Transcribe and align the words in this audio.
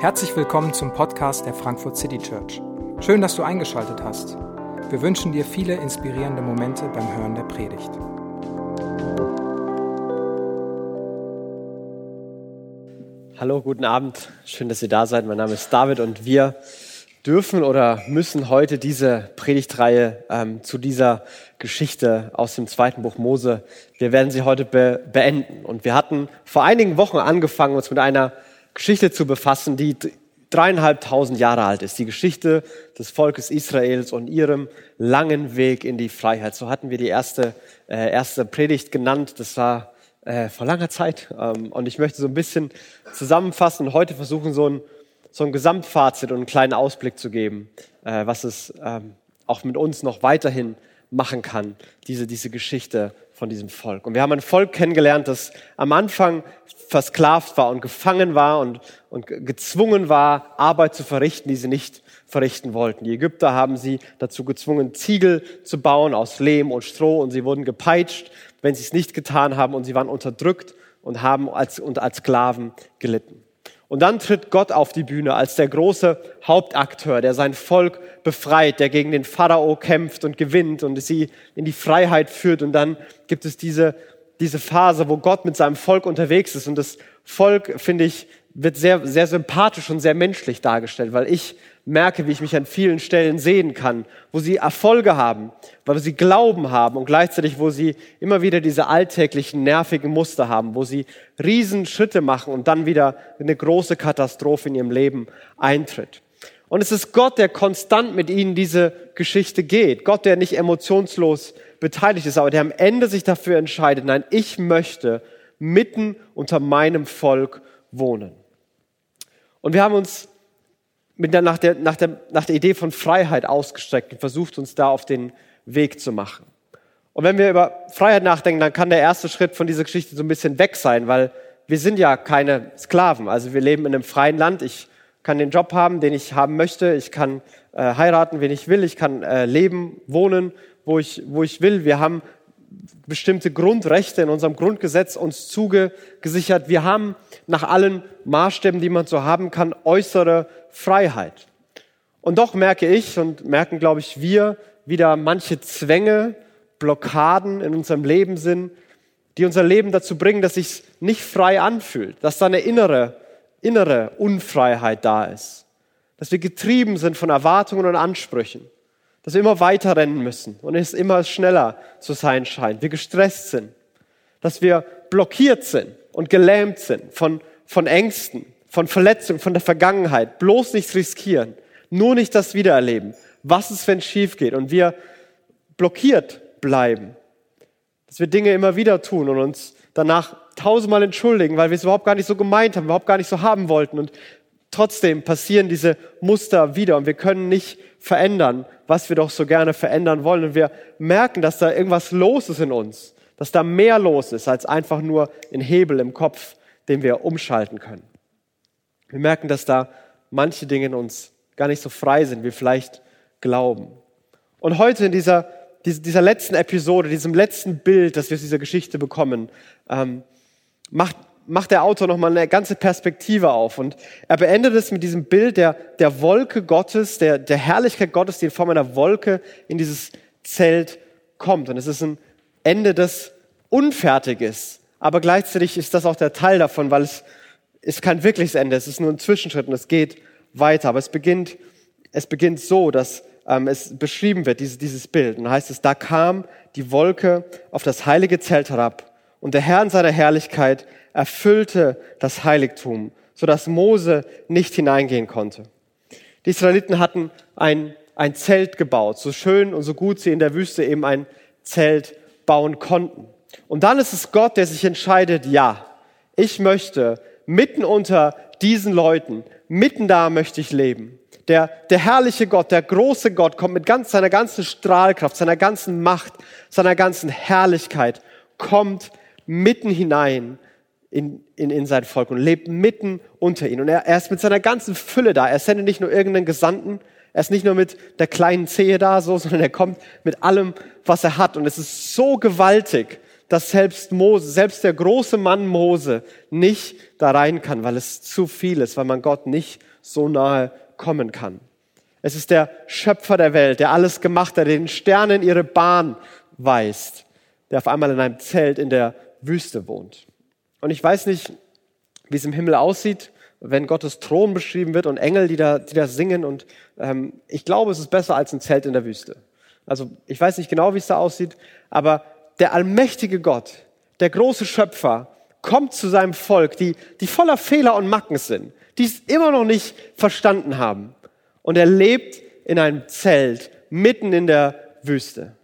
Herzlich 0.00 0.36
willkommen 0.36 0.72
zum 0.72 0.92
Podcast 0.92 1.46
der 1.46 1.52
Frankfurt 1.52 1.96
City 1.96 2.18
Church. 2.18 2.62
Schön, 3.00 3.20
dass 3.20 3.34
du 3.34 3.42
eingeschaltet 3.42 4.02
hast. 4.02 4.36
Wir 4.88 5.02
wünschen 5.02 5.32
dir 5.32 5.44
viele 5.44 5.74
inspirierende 5.74 6.42
Momente 6.42 6.88
beim 6.94 7.16
Hören 7.16 7.34
der 7.34 7.42
Predigt. 7.42 7.90
Hallo, 13.38 13.60
guten 13.60 13.84
Abend. 13.84 14.30
Schön, 14.44 14.68
dass 14.68 14.80
ihr 14.80 14.88
da 14.88 15.06
seid. 15.06 15.26
Mein 15.26 15.36
Name 15.36 15.54
ist 15.54 15.70
David 15.72 16.00
und 16.00 16.24
wir 16.24 16.54
dürfen 17.26 17.64
oder 17.64 18.02
müssen 18.06 18.48
heute 18.48 18.78
diese 18.78 19.30
Predigtreihe 19.36 20.24
ähm, 20.30 20.62
zu 20.62 20.78
dieser 20.78 21.24
Geschichte 21.58 22.30
aus 22.34 22.54
dem 22.54 22.68
zweiten 22.68 23.02
Buch 23.02 23.18
Mose, 23.18 23.64
wir 23.98 24.12
werden 24.12 24.30
sie 24.30 24.42
heute 24.42 24.64
be 24.64 25.00
beenden. 25.12 25.64
Und 25.64 25.84
wir 25.84 25.94
hatten 25.94 26.28
vor 26.44 26.62
einigen 26.62 26.96
Wochen 26.96 27.16
angefangen, 27.16 27.74
uns 27.74 27.90
mit 27.90 27.98
einer 27.98 28.32
Geschichte 28.74 29.10
zu 29.10 29.26
befassen, 29.26 29.76
die 29.76 29.96
dreieinhalbtausend 30.50 31.38
Jahre 31.38 31.64
alt 31.64 31.82
ist. 31.82 31.98
Die 31.98 32.04
Geschichte 32.04 32.62
des 32.96 33.10
Volkes 33.10 33.50
Israels 33.50 34.12
und 34.12 34.28
ihrem 34.28 34.68
langen 34.96 35.56
Weg 35.56 35.84
in 35.84 35.98
die 35.98 36.08
Freiheit. 36.08 36.54
So 36.54 36.68
hatten 36.68 36.90
wir 36.90 36.98
die 36.98 37.08
erste, 37.08 37.54
äh, 37.88 38.10
erste 38.12 38.44
Predigt 38.44 38.92
genannt. 38.92 39.34
Das 39.38 39.56
war 39.56 39.92
äh, 40.24 40.48
vor 40.48 40.66
langer 40.66 40.90
Zeit. 40.90 41.34
Ähm, 41.36 41.72
und 41.72 41.88
ich 41.88 41.98
möchte 41.98 42.20
so 42.20 42.28
ein 42.28 42.34
bisschen 42.34 42.70
zusammenfassen 43.12 43.88
und 43.88 43.92
heute 43.92 44.14
versuchen, 44.14 44.52
so 44.52 44.68
ein, 44.68 44.80
so 45.36 45.44
ein 45.44 45.52
Gesamtfazit 45.52 46.30
und 46.30 46.38
einen 46.38 46.46
kleinen 46.46 46.72
Ausblick 46.72 47.18
zu 47.18 47.28
geben, 47.28 47.68
äh, 48.06 48.24
was 48.24 48.42
es 48.42 48.72
ähm, 48.82 49.16
auch 49.46 49.64
mit 49.64 49.76
uns 49.76 50.02
noch 50.02 50.22
weiterhin 50.22 50.76
machen 51.10 51.42
kann, 51.42 51.76
diese, 52.06 52.26
diese 52.26 52.48
Geschichte 52.48 53.14
von 53.32 53.50
diesem 53.50 53.68
Volk. 53.68 54.06
Und 54.06 54.14
wir 54.14 54.22
haben 54.22 54.32
ein 54.32 54.40
Volk 54.40 54.72
kennengelernt, 54.72 55.28
das 55.28 55.52
am 55.76 55.92
Anfang 55.92 56.42
versklavt 56.88 57.58
war 57.58 57.68
und 57.68 57.82
gefangen 57.82 58.34
war 58.34 58.60
und, 58.60 58.80
und 59.10 59.26
gezwungen 59.26 60.08
war, 60.08 60.54
Arbeit 60.56 60.94
zu 60.94 61.04
verrichten, 61.04 61.50
die 61.50 61.56
sie 61.56 61.68
nicht 61.68 62.02
verrichten 62.24 62.72
wollten. 62.72 63.04
Die 63.04 63.12
Ägypter 63.12 63.52
haben 63.52 63.76
sie 63.76 63.98
dazu 64.18 64.42
gezwungen, 64.42 64.94
Ziegel 64.94 65.42
zu 65.64 65.82
bauen 65.82 66.14
aus 66.14 66.40
Lehm 66.40 66.72
und 66.72 66.82
Stroh 66.82 67.20
und 67.20 67.30
sie 67.30 67.44
wurden 67.44 67.66
gepeitscht, 67.66 68.30
wenn 68.62 68.74
sie 68.74 68.84
es 68.84 68.94
nicht 68.94 69.12
getan 69.12 69.58
haben 69.58 69.74
und 69.74 69.84
sie 69.84 69.94
waren 69.94 70.08
unterdrückt 70.08 70.74
und 71.02 71.20
haben 71.20 71.50
als, 71.50 71.78
und 71.78 71.98
als 71.98 72.16
Sklaven 72.16 72.72
gelitten. 73.00 73.45
Und 73.88 74.00
dann 74.00 74.18
tritt 74.18 74.50
Gott 74.50 74.72
auf 74.72 74.92
die 74.92 75.04
Bühne 75.04 75.34
als 75.34 75.54
der 75.54 75.68
große 75.68 76.20
Hauptakteur, 76.44 77.20
der 77.20 77.34
sein 77.34 77.54
Volk 77.54 78.00
befreit, 78.24 78.80
der 78.80 78.88
gegen 78.88 79.12
den 79.12 79.24
Pharao 79.24 79.76
kämpft 79.76 80.24
und 80.24 80.36
gewinnt 80.36 80.82
und 80.82 81.00
sie 81.00 81.30
in 81.54 81.64
die 81.64 81.72
Freiheit 81.72 82.28
führt. 82.28 82.62
Und 82.62 82.72
dann 82.72 82.96
gibt 83.28 83.44
es 83.44 83.56
diese, 83.56 83.94
diese 84.40 84.58
Phase, 84.58 85.08
wo 85.08 85.18
Gott 85.18 85.44
mit 85.44 85.56
seinem 85.56 85.76
Volk 85.76 86.04
unterwegs 86.04 86.56
ist. 86.56 86.66
Und 86.66 86.76
das 86.76 86.98
Volk, 87.22 87.80
finde 87.80 88.04
ich, 88.04 88.26
wird 88.58 88.76
sehr, 88.76 89.06
sehr 89.06 89.26
sympathisch 89.26 89.90
und 89.90 90.00
sehr 90.00 90.14
menschlich 90.14 90.62
dargestellt, 90.62 91.12
weil 91.12 91.30
ich 91.30 91.56
merke, 91.84 92.26
wie 92.26 92.32
ich 92.32 92.40
mich 92.40 92.56
an 92.56 92.64
vielen 92.64 92.98
Stellen 92.98 93.38
sehen 93.38 93.74
kann, 93.74 94.06
wo 94.32 94.38
sie 94.38 94.56
Erfolge 94.56 95.14
haben, 95.14 95.52
weil 95.84 95.98
sie 95.98 96.14
Glauben 96.14 96.70
haben 96.70 96.96
und 96.96 97.04
gleichzeitig, 97.04 97.58
wo 97.58 97.68
sie 97.68 97.96
immer 98.18 98.40
wieder 98.40 98.62
diese 98.62 98.86
alltäglichen, 98.86 99.62
nervigen 99.62 100.10
Muster 100.10 100.48
haben, 100.48 100.74
wo 100.74 100.84
sie 100.84 101.04
Riesenschritte 101.42 102.22
machen 102.22 102.54
und 102.54 102.66
dann 102.66 102.86
wieder 102.86 103.16
eine 103.38 103.54
große 103.54 103.94
Katastrophe 103.94 104.70
in 104.70 104.74
ihrem 104.74 104.90
Leben 104.90 105.26
eintritt. 105.58 106.22
Und 106.68 106.82
es 106.82 106.90
ist 106.92 107.12
Gott, 107.12 107.36
der 107.36 107.50
konstant 107.50 108.16
mit 108.16 108.30
ihnen 108.30 108.54
diese 108.54 108.92
Geschichte 109.14 109.64
geht. 109.64 110.04
Gott, 110.04 110.24
der 110.24 110.36
nicht 110.36 110.56
emotionslos 110.56 111.54
beteiligt 111.78 112.26
ist, 112.26 112.38
aber 112.38 112.50
der 112.50 112.62
am 112.62 112.72
Ende 112.72 113.06
sich 113.08 113.22
dafür 113.22 113.58
entscheidet, 113.58 114.06
nein, 114.06 114.24
ich 114.30 114.58
möchte 114.58 115.22
mitten 115.58 116.16
unter 116.34 116.58
meinem 116.58 117.04
Volk 117.04 117.60
wohnen. 117.92 118.32
Und 119.66 119.72
wir 119.72 119.82
haben 119.82 119.96
uns 119.96 120.28
mit 121.16 121.34
der, 121.34 121.42
nach, 121.42 121.58
der, 121.58 121.74
nach, 121.74 121.96
der, 121.96 122.20
nach 122.30 122.44
der 122.44 122.54
Idee 122.54 122.72
von 122.72 122.92
Freiheit 122.92 123.46
ausgestreckt 123.46 124.12
und 124.12 124.20
versucht, 124.20 124.58
uns 124.58 124.76
da 124.76 124.86
auf 124.90 125.04
den 125.04 125.32
Weg 125.64 125.98
zu 125.98 126.12
machen. 126.12 126.46
Und 127.14 127.24
wenn 127.24 127.36
wir 127.36 127.50
über 127.50 127.76
Freiheit 127.92 128.22
nachdenken, 128.22 128.60
dann 128.60 128.72
kann 128.72 128.90
der 128.90 129.00
erste 129.00 129.28
Schritt 129.28 129.56
von 129.56 129.66
dieser 129.66 129.82
Geschichte 129.82 130.14
so 130.14 130.22
ein 130.22 130.28
bisschen 130.28 130.60
weg 130.60 130.76
sein, 130.76 131.08
weil 131.08 131.32
wir 131.66 131.80
sind 131.80 131.98
ja 131.98 132.16
keine 132.16 132.70
Sklaven. 132.78 133.28
Also 133.28 133.54
wir 133.54 133.60
leben 133.60 133.86
in 133.86 133.92
einem 133.96 134.04
freien 134.04 134.38
Land. 134.38 134.62
Ich 134.62 134.86
kann 135.24 135.38
den 135.38 135.50
Job 135.50 135.72
haben, 135.72 135.98
den 135.98 136.12
ich 136.12 136.32
haben 136.32 136.54
möchte. 136.54 136.94
Ich 136.94 137.10
kann 137.10 137.42
äh, 137.72 137.94
heiraten, 137.94 138.40
wen 138.40 138.52
ich 138.52 138.68
will. 138.68 138.84
Ich 138.84 138.94
kann 138.94 139.24
äh, 139.24 139.46
leben, 139.46 140.00
wohnen, 140.06 140.52
wo 140.84 141.00
ich, 141.00 141.24
wo 141.26 141.42
ich 141.42 141.60
will. 141.60 141.84
Wir 141.84 141.98
haben 141.98 142.22
bestimmte 143.06 143.50
Grundrechte 143.50 144.22
in 144.22 144.28
unserem 144.28 144.56
Grundgesetz 144.56 145.16
uns 145.16 145.48
zugesichert. 145.48 146.68
Wir 146.68 146.82
haben 146.82 147.14
nach 147.46 147.62
allen 147.62 148.02
Maßstäben, 148.24 148.80
die 148.80 148.88
man 148.88 149.06
so 149.06 149.22
haben 149.22 149.50
kann, 149.50 149.74
äußere 149.84 150.48
Freiheit. 150.70 151.46
Und 152.20 152.38
doch 152.38 152.54
merke 152.54 152.88
ich 152.88 153.18
und 153.18 153.44
merken, 153.44 153.78
glaube 153.78 154.00
ich, 154.00 154.20
wir 154.20 154.56
wieder 154.84 155.16
manche 155.16 155.60
Zwänge, 155.60 156.34
Blockaden 156.78 157.60
in 157.60 157.74
unserem 157.74 158.04
Leben 158.04 158.36
sind, 158.36 158.72
die 159.38 159.44
unser 159.44 159.62
Leben 159.62 159.92
dazu 159.92 160.18
bringen, 160.18 160.42
dass 160.42 160.54
sich 160.54 160.82
nicht 161.00 161.22
frei 161.22 161.60
anfühlt, 161.60 162.16
dass 162.22 162.38
da 162.38 162.46
eine 162.46 162.58
innere, 162.58 163.16
innere 163.60 164.10
Unfreiheit 164.18 165.04
da 165.04 165.24
ist, 165.24 165.66
dass 166.16 166.32
wir 166.32 166.38
getrieben 166.38 166.96
sind 166.96 167.16
von 167.16 167.30
Erwartungen 167.30 167.86
und 167.86 167.96
Ansprüchen 167.96 168.62
dass 169.26 169.34
wir 169.34 169.40
immer 169.40 169.58
weiter 169.58 169.96
rennen 169.96 170.20
müssen 170.22 170.56
und 170.62 170.76
es 170.76 170.94
immer 170.94 171.24
schneller 171.24 171.76
zu 171.98 172.12
sein 172.12 172.46
scheint, 172.46 172.80
wir 172.80 172.88
gestresst 172.88 173.50
sind, 173.50 173.72
dass 174.40 174.62
wir 174.62 174.84
blockiert 175.10 175.64
sind 175.64 175.88
und 176.12 176.30
gelähmt 176.30 176.78
sind 176.78 177.12
von, 177.12 177.40
von 177.66 177.88
Ängsten, 177.88 178.46
von 178.68 178.86
Verletzungen, 178.86 179.40
von 179.40 179.52
der 179.52 179.60
Vergangenheit, 179.60 180.38
bloß 180.38 180.74
nichts 180.74 180.94
riskieren, 180.94 181.54
nur 181.90 182.14
nicht 182.14 182.36
das 182.36 182.54
wiedererleben. 182.54 183.14
Was 183.42 183.72
ist, 183.72 183.88
wenn 183.88 183.98
es 183.98 184.04
schief 184.04 184.36
geht 184.36 184.54
und 184.54 184.70
wir 184.70 184.94
blockiert 185.76 186.60
bleiben? 186.60 187.16
Dass 188.06 188.20
wir 188.20 188.28
Dinge 188.28 188.54
immer 188.54 188.76
wieder 188.76 189.02
tun 189.02 189.28
und 189.28 189.38
uns 189.40 189.74
danach 189.92 190.36
tausendmal 190.54 191.02
entschuldigen, 191.02 191.56
weil 191.56 191.70
wir 191.70 191.74
es 191.74 191.82
überhaupt 191.82 192.04
gar 192.04 192.14
nicht 192.14 192.26
so 192.26 192.36
gemeint 192.36 192.76
haben, 192.76 192.84
überhaupt 192.84 193.06
gar 193.06 193.18
nicht 193.18 193.28
so 193.28 193.40
haben 193.40 193.68
wollten 193.68 193.98
und 193.98 194.12
trotzdem 194.70 195.22
passieren 195.22 195.68
diese 195.68 195.96
Muster 196.20 196.76
wieder 196.76 196.96
und 196.96 197.06
wir 197.06 197.14
können 197.14 197.48
nicht 197.48 197.78
verändern, 197.98 198.66
was 198.86 199.08
wir 199.08 199.16
doch 199.16 199.30
so 199.30 199.46
gerne 199.46 199.72
verändern 199.72 200.24
wollen. 200.24 200.44
Und 200.44 200.54
wir 200.54 200.70
merken, 200.98 201.42
dass 201.42 201.58
da 201.58 201.72
irgendwas 201.72 202.12
los 202.12 202.48
ist 202.48 202.60
in 202.60 202.72
uns, 202.72 203.14
dass 203.36 203.52
da 203.52 203.62
mehr 203.62 203.98
los 203.98 204.32
ist 204.32 204.48
als 204.48 204.66
einfach 204.66 205.00
nur 205.00 205.30
ein 205.52 205.60
Hebel 205.60 206.00
im 206.00 206.14
Kopf, 206.14 206.56
den 206.88 207.02
wir 207.02 207.24
umschalten 207.24 207.78
können. 207.78 208.04
Wir 209.08 209.18
merken, 209.18 209.48
dass 209.48 209.64
da 209.64 209.88
manche 210.30 210.66
Dinge 210.66 210.86
in 210.86 210.94
uns 210.94 211.32
gar 211.56 211.68
nicht 211.68 211.80
so 211.80 211.88
frei 211.88 212.24
sind, 212.24 212.44
wie 212.44 212.50
vielleicht 212.50 213.02
glauben. 213.40 213.88
Und 214.60 214.78
heute 214.78 215.06
in 215.06 215.12
dieser, 215.12 215.48
dieser 215.84 216.22
letzten 216.22 216.54
Episode, 216.54 217.08
diesem 217.08 217.34
letzten 217.34 217.78
Bild, 217.78 218.16
das 218.16 218.30
wir 218.30 218.36
aus 218.36 218.42
dieser 218.42 218.58
Geschichte 218.58 218.98
bekommen, 218.98 219.48
ähm, 219.88 220.22
macht 220.90 221.16
macht 221.46 221.70
der 221.70 221.82
Autor 221.82 222.08
nochmal 222.08 222.30
eine 222.30 222.48
ganze 222.48 222.74
Perspektive 222.74 223.50
auf. 223.50 223.78
Und 223.78 223.96
er 224.28 224.36
beendet 224.36 224.74
es 224.74 224.90
mit 224.90 225.02
diesem 225.02 225.24
Bild 225.24 225.56
der, 225.56 225.74
der 225.98 226.20
Wolke 226.20 226.62
Gottes, 226.62 227.18
der, 227.18 227.38
der 227.38 227.56
Herrlichkeit 227.56 228.12
Gottes, 228.12 228.38
die 228.38 228.46
in 228.46 228.50
Form 228.50 228.70
einer 228.70 228.94
Wolke 228.96 229.40
in 229.68 229.78
dieses 229.78 230.12
Zelt 230.42 230.98
kommt. 231.38 231.68
Und 231.68 231.76
es 231.76 231.86
ist 231.86 232.02
ein 232.02 232.18
Ende, 232.64 232.94
das 232.94 233.32
unfertig 233.68 234.40
ist. 234.40 234.80
Aber 234.98 235.20
gleichzeitig 235.20 235.76
ist 235.78 235.94
das 235.94 236.06
auch 236.06 236.16
der 236.16 236.32
Teil 236.32 236.58
davon, 236.58 236.90
weil 236.90 237.02
es 237.02 237.22
ist 237.80 238.02
kein 238.02 238.22
wirkliches 238.22 238.54
Ende. 238.54 238.76
Es 238.76 238.88
ist 238.88 239.00
nur 239.00 239.10
ein 239.10 239.18
Zwischenschritt 239.18 239.68
und 239.68 239.74
es 239.74 239.88
geht 239.88 240.16
weiter. 240.52 240.88
Aber 240.88 240.98
es 240.98 241.08
beginnt, 241.08 241.56
es 242.12 242.26
beginnt 242.26 242.60
so, 242.60 242.90
dass 242.90 243.22
ähm, 243.46 243.68
es 243.68 243.96
beschrieben 243.96 244.46
wird, 244.46 244.60
dieses, 244.60 244.78
dieses 244.78 245.06
Bild. 245.06 245.38
Und 245.38 245.44
da 245.44 245.50
heißt 245.50 245.70
es, 245.70 245.80
da 245.80 245.94
kam 245.94 246.44
die 246.74 246.90
Wolke 246.90 247.44
auf 247.70 247.82
das 247.82 248.06
heilige 248.06 248.40
Zelt 248.40 248.70
herab 248.70 249.15
und 249.40 249.54
der 249.54 249.60
Herr 249.60 249.82
in 249.82 249.90
seiner 249.90 250.10
Herrlichkeit 250.10 250.86
erfüllte 251.12 252.00
das 252.18 252.44
Heiligtum, 252.44 253.12
sodass 253.34 253.66
Mose 253.66 254.24
nicht 254.48 254.74
hineingehen 254.74 255.26
konnte. 255.26 255.64
Die 256.44 256.50
Israeliten 256.50 256.98
hatten 256.98 257.30
ein, 257.56 257.94
ein 258.14 258.34
Zelt 258.34 258.76
gebaut, 258.76 259.18
so 259.18 259.32
schön 259.32 259.74
und 259.74 259.82
so 259.82 259.94
gut 259.94 260.20
sie 260.20 260.32
in 260.32 260.38
der 260.38 260.54
Wüste 260.54 260.84
eben 260.84 261.04
ein 261.04 261.26
Zelt 261.62 262.16
bauen 262.46 262.78
konnten. 262.78 263.26
Und 263.68 263.82
dann 263.82 263.98
ist 263.98 264.12
es 264.12 264.32
Gott, 264.32 264.56
der 264.56 264.66
sich 264.66 264.84
entscheidet, 264.84 265.46
ja, 265.46 265.86
ich 266.36 266.58
möchte 266.58 267.20
mitten 267.46 267.84
unter 267.84 268.36
diesen 268.62 268.92
Leuten, 268.92 269.44
mitten 269.68 270.08
da 270.08 270.30
möchte 270.30 270.60
ich 270.60 270.70
leben. 270.72 271.18
Der, 271.48 271.70
der 271.90 271.98
herrliche 271.98 272.46
Gott, 272.46 272.72
der 272.72 272.82
große 272.82 273.32
Gott 273.32 273.56
kommt 273.56 273.74
mit 273.74 273.86
ganz, 273.86 274.10
seiner 274.10 274.30
ganzen 274.30 274.64
Strahlkraft, 274.64 275.36
seiner 275.36 275.56
ganzen 275.56 276.02
Macht, 276.02 276.34
seiner 276.68 276.96
ganzen 276.96 277.28
Herrlichkeit, 277.28 278.20
kommt 278.58 279.10
mitten 279.46 279.90
hinein 279.90 280.58
in, 281.10 281.44
in, 281.56 281.70
in 281.70 281.86
sein 281.86 282.04
Volk 282.04 282.30
und 282.30 282.38
lebt 282.38 282.68
mitten 282.68 283.20
unter 283.38 283.68
ihnen. 283.68 283.82
Und 283.82 283.88
er, 283.88 284.06
er 284.06 284.16
ist 284.16 284.30
mit 284.30 284.40
seiner 284.40 284.60
ganzen 284.60 284.94
Fülle 284.94 285.32
da. 285.32 285.48
Er 285.48 285.58
sendet 285.58 285.86
nicht 285.86 286.00
nur 286.00 286.12
irgendeinen 286.12 286.46
Gesandten, 286.46 287.00
er 287.32 287.40
ist 287.40 287.50
nicht 287.50 287.64
nur 287.64 287.74
mit 287.74 287.96
der 288.18 288.26
kleinen 288.26 288.66
Zehe 288.66 288.98
da, 288.98 289.20
so, 289.20 289.38
sondern 289.38 289.60
er 289.60 289.70
kommt 289.70 289.98
mit 290.24 290.42
allem, 290.42 290.74
was 291.04 291.24
er 291.24 291.38
hat. 291.38 291.56
Und 291.56 291.66
es 291.66 291.78
ist 291.78 292.14
so 292.14 292.36
gewaltig 292.36 293.20
dass 293.48 293.70
selbst 293.70 294.12
Mose, 294.12 294.50
selbst 294.50 294.82
der 294.82 294.92
große 294.92 295.36
Mann 295.36 295.66
Mose 295.66 296.22
nicht 296.50 296.96
da 297.18 297.30
rein 297.30 297.62
kann, 297.62 297.84
weil 297.84 297.96
es 297.96 298.22
zu 298.22 298.46
viel 298.46 298.80
ist, 298.80 298.96
weil 298.96 299.04
man 299.04 299.22
Gott 299.22 299.46
nicht 299.46 299.80
so 300.02 300.28
nahe 300.28 300.72
kommen 300.96 301.32
kann. 301.32 301.60
Es 302.22 302.34
ist 302.34 302.50
der 302.50 302.70
Schöpfer 302.86 303.36
der 303.36 303.52
Welt, 303.52 303.78
der 303.78 303.92
alles 303.92 304.20
gemacht 304.20 304.56
hat, 304.56 304.66
der 304.66 304.76
den 304.76 304.88
Sternen 304.88 305.42
ihre 305.42 305.62
Bahn 305.62 306.16
weist, 306.58 307.24
der 307.70 307.78
auf 307.78 307.88
einmal 307.88 308.10
in 308.10 308.18
einem 308.18 308.38
Zelt 308.40 308.78
in 308.78 308.90
der 308.90 309.14
Wüste 309.46 309.86
wohnt. 309.88 310.26
Und 310.80 310.90
ich 310.90 311.02
weiß 311.02 311.26
nicht, 311.26 311.52
wie 312.28 312.36
es 312.36 312.44
im 312.44 312.52
Himmel 312.52 312.74
aussieht, 312.74 313.32
wenn 313.60 313.86
Gottes 313.86 314.20
Thron 314.20 314.54
beschrieben 314.54 314.94
wird 314.94 315.06
und 315.06 315.16
Engel, 315.16 315.48
die 315.48 315.56
da, 315.56 315.78
die 315.78 315.94
da 315.94 316.06
singen. 316.06 316.44
Und 316.44 316.66
ähm, 316.98 317.32
ich 317.48 317.64
glaube, 317.64 317.90
es 317.90 317.98
ist 317.98 318.10
besser 318.10 318.36
als 318.36 318.52
ein 318.52 318.60
Zelt 318.60 318.86
in 318.86 318.92
der 318.92 319.04
Wüste. 319.04 319.36
Also 319.86 320.10
ich 320.26 320.40
weiß 320.40 320.58
nicht 320.58 320.68
genau, 320.68 320.94
wie 320.94 320.98
es 320.98 321.06
da 321.06 321.16
aussieht, 321.16 321.56
aber 321.90 322.24
der 322.58 322.72
allmächtige 322.72 323.40
Gott, 323.40 323.84
der 324.20 324.30
große 324.30 324.66
Schöpfer, 324.66 325.28
kommt 325.62 325.94
zu 325.94 326.08
seinem 326.08 326.34
Volk, 326.34 326.76
die, 326.76 326.94
die 327.20 327.26
voller 327.26 327.56
Fehler 327.56 327.96
und 327.96 328.08
Macken 328.08 328.38
sind, 328.38 328.72
die 328.98 329.04
es 329.04 329.20
immer 329.26 329.50
noch 329.50 329.64
nicht 329.64 329.94
verstanden 330.14 330.78
haben. 330.78 331.14
Und 331.62 331.76
er 331.76 331.86
lebt 331.86 332.40
in 332.64 332.78
einem 332.78 333.08
Zelt 333.08 333.70
mitten 333.90 334.32
in 334.32 334.46
der 334.46 334.80
Wüste. 335.02 335.56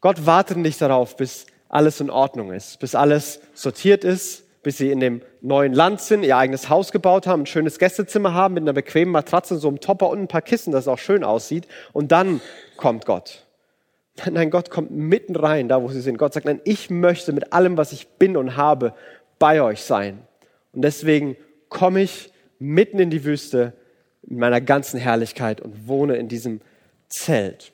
Gott 0.00 0.26
wartet 0.26 0.58
nicht 0.58 0.80
darauf, 0.80 1.16
bis 1.16 1.46
alles 1.72 2.00
in 2.00 2.10
Ordnung 2.10 2.52
ist, 2.52 2.78
bis 2.78 2.94
alles 2.94 3.40
sortiert 3.54 4.04
ist, 4.04 4.44
bis 4.62 4.78
sie 4.78 4.92
in 4.92 5.00
dem 5.00 5.22
neuen 5.40 5.72
Land 5.72 6.00
sind, 6.00 6.22
ihr 6.22 6.36
eigenes 6.36 6.68
Haus 6.68 6.92
gebaut 6.92 7.26
haben, 7.26 7.42
ein 7.42 7.46
schönes 7.46 7.78
Gästezimmer 7.78 8.34
haben 8.34 8.54
mit 8.54 8.62
einer 8.62 8.74
bequemen 8.74 9.10
Matratze, 9.10 9.56
so 9.56 9.68
einem 9.68 9.80
Topper 9.80 10.10
und 10.10 10.20
ein 10.20 10.28
paar 10.28 10.42
Kissen, 10.42 10.72
dass 10.72 10.82
es 10.84 10.88
auch 10.88 10.98
schön 10.98 11.24
aussieht. 11.24 11.66
Und 11.92 12.12
dann 12.12 12.40
kommt 12.76 13.06
Gott. 13.06 13.46
Nein, 14.30 14.50
Gott 14.50 14.70
kommt 14.70 14.90
mitten 14.90 15.34
rein, 15.34 15.68
da 15.68 15.82
wo 15.82 15.88
sie 15.88 16.02
sind. 16.02 16.18
Gott 16.18 16.34
sagt, 16.34 16.46
nein, 16.46 16.60
ich 16.64 16.90
möchte 16.90 17.32
mit 17.32 17.54
allem, 17.54 17.78
was 17.78 17.92
ich 17.92 18.06
bin 18.06 18.36
und 18.36 18.56
habe, 18.56 18.94
bei 19.38 19.62
euch 19.62 19.82
sein. 19.82 20.20
Und 20.72 20.82
deswegen 20.82 21.36
komme 21.70 22.02
ich 22.02 22.30
mitten 22.58 22.98
in 22.98 23.08
die 23.08 23.24
Wüste 23.24 23.72
in 24.22 24.38
meiner 24.38 24.60
ganzen 24.60 25.00
Herrlichkeit 25.00 25.62
und 25.62 25.88
wohne 25.88 26.16
in 26.16 26.28
diesem 26.28 26.60
Zelt. 27.08 27.72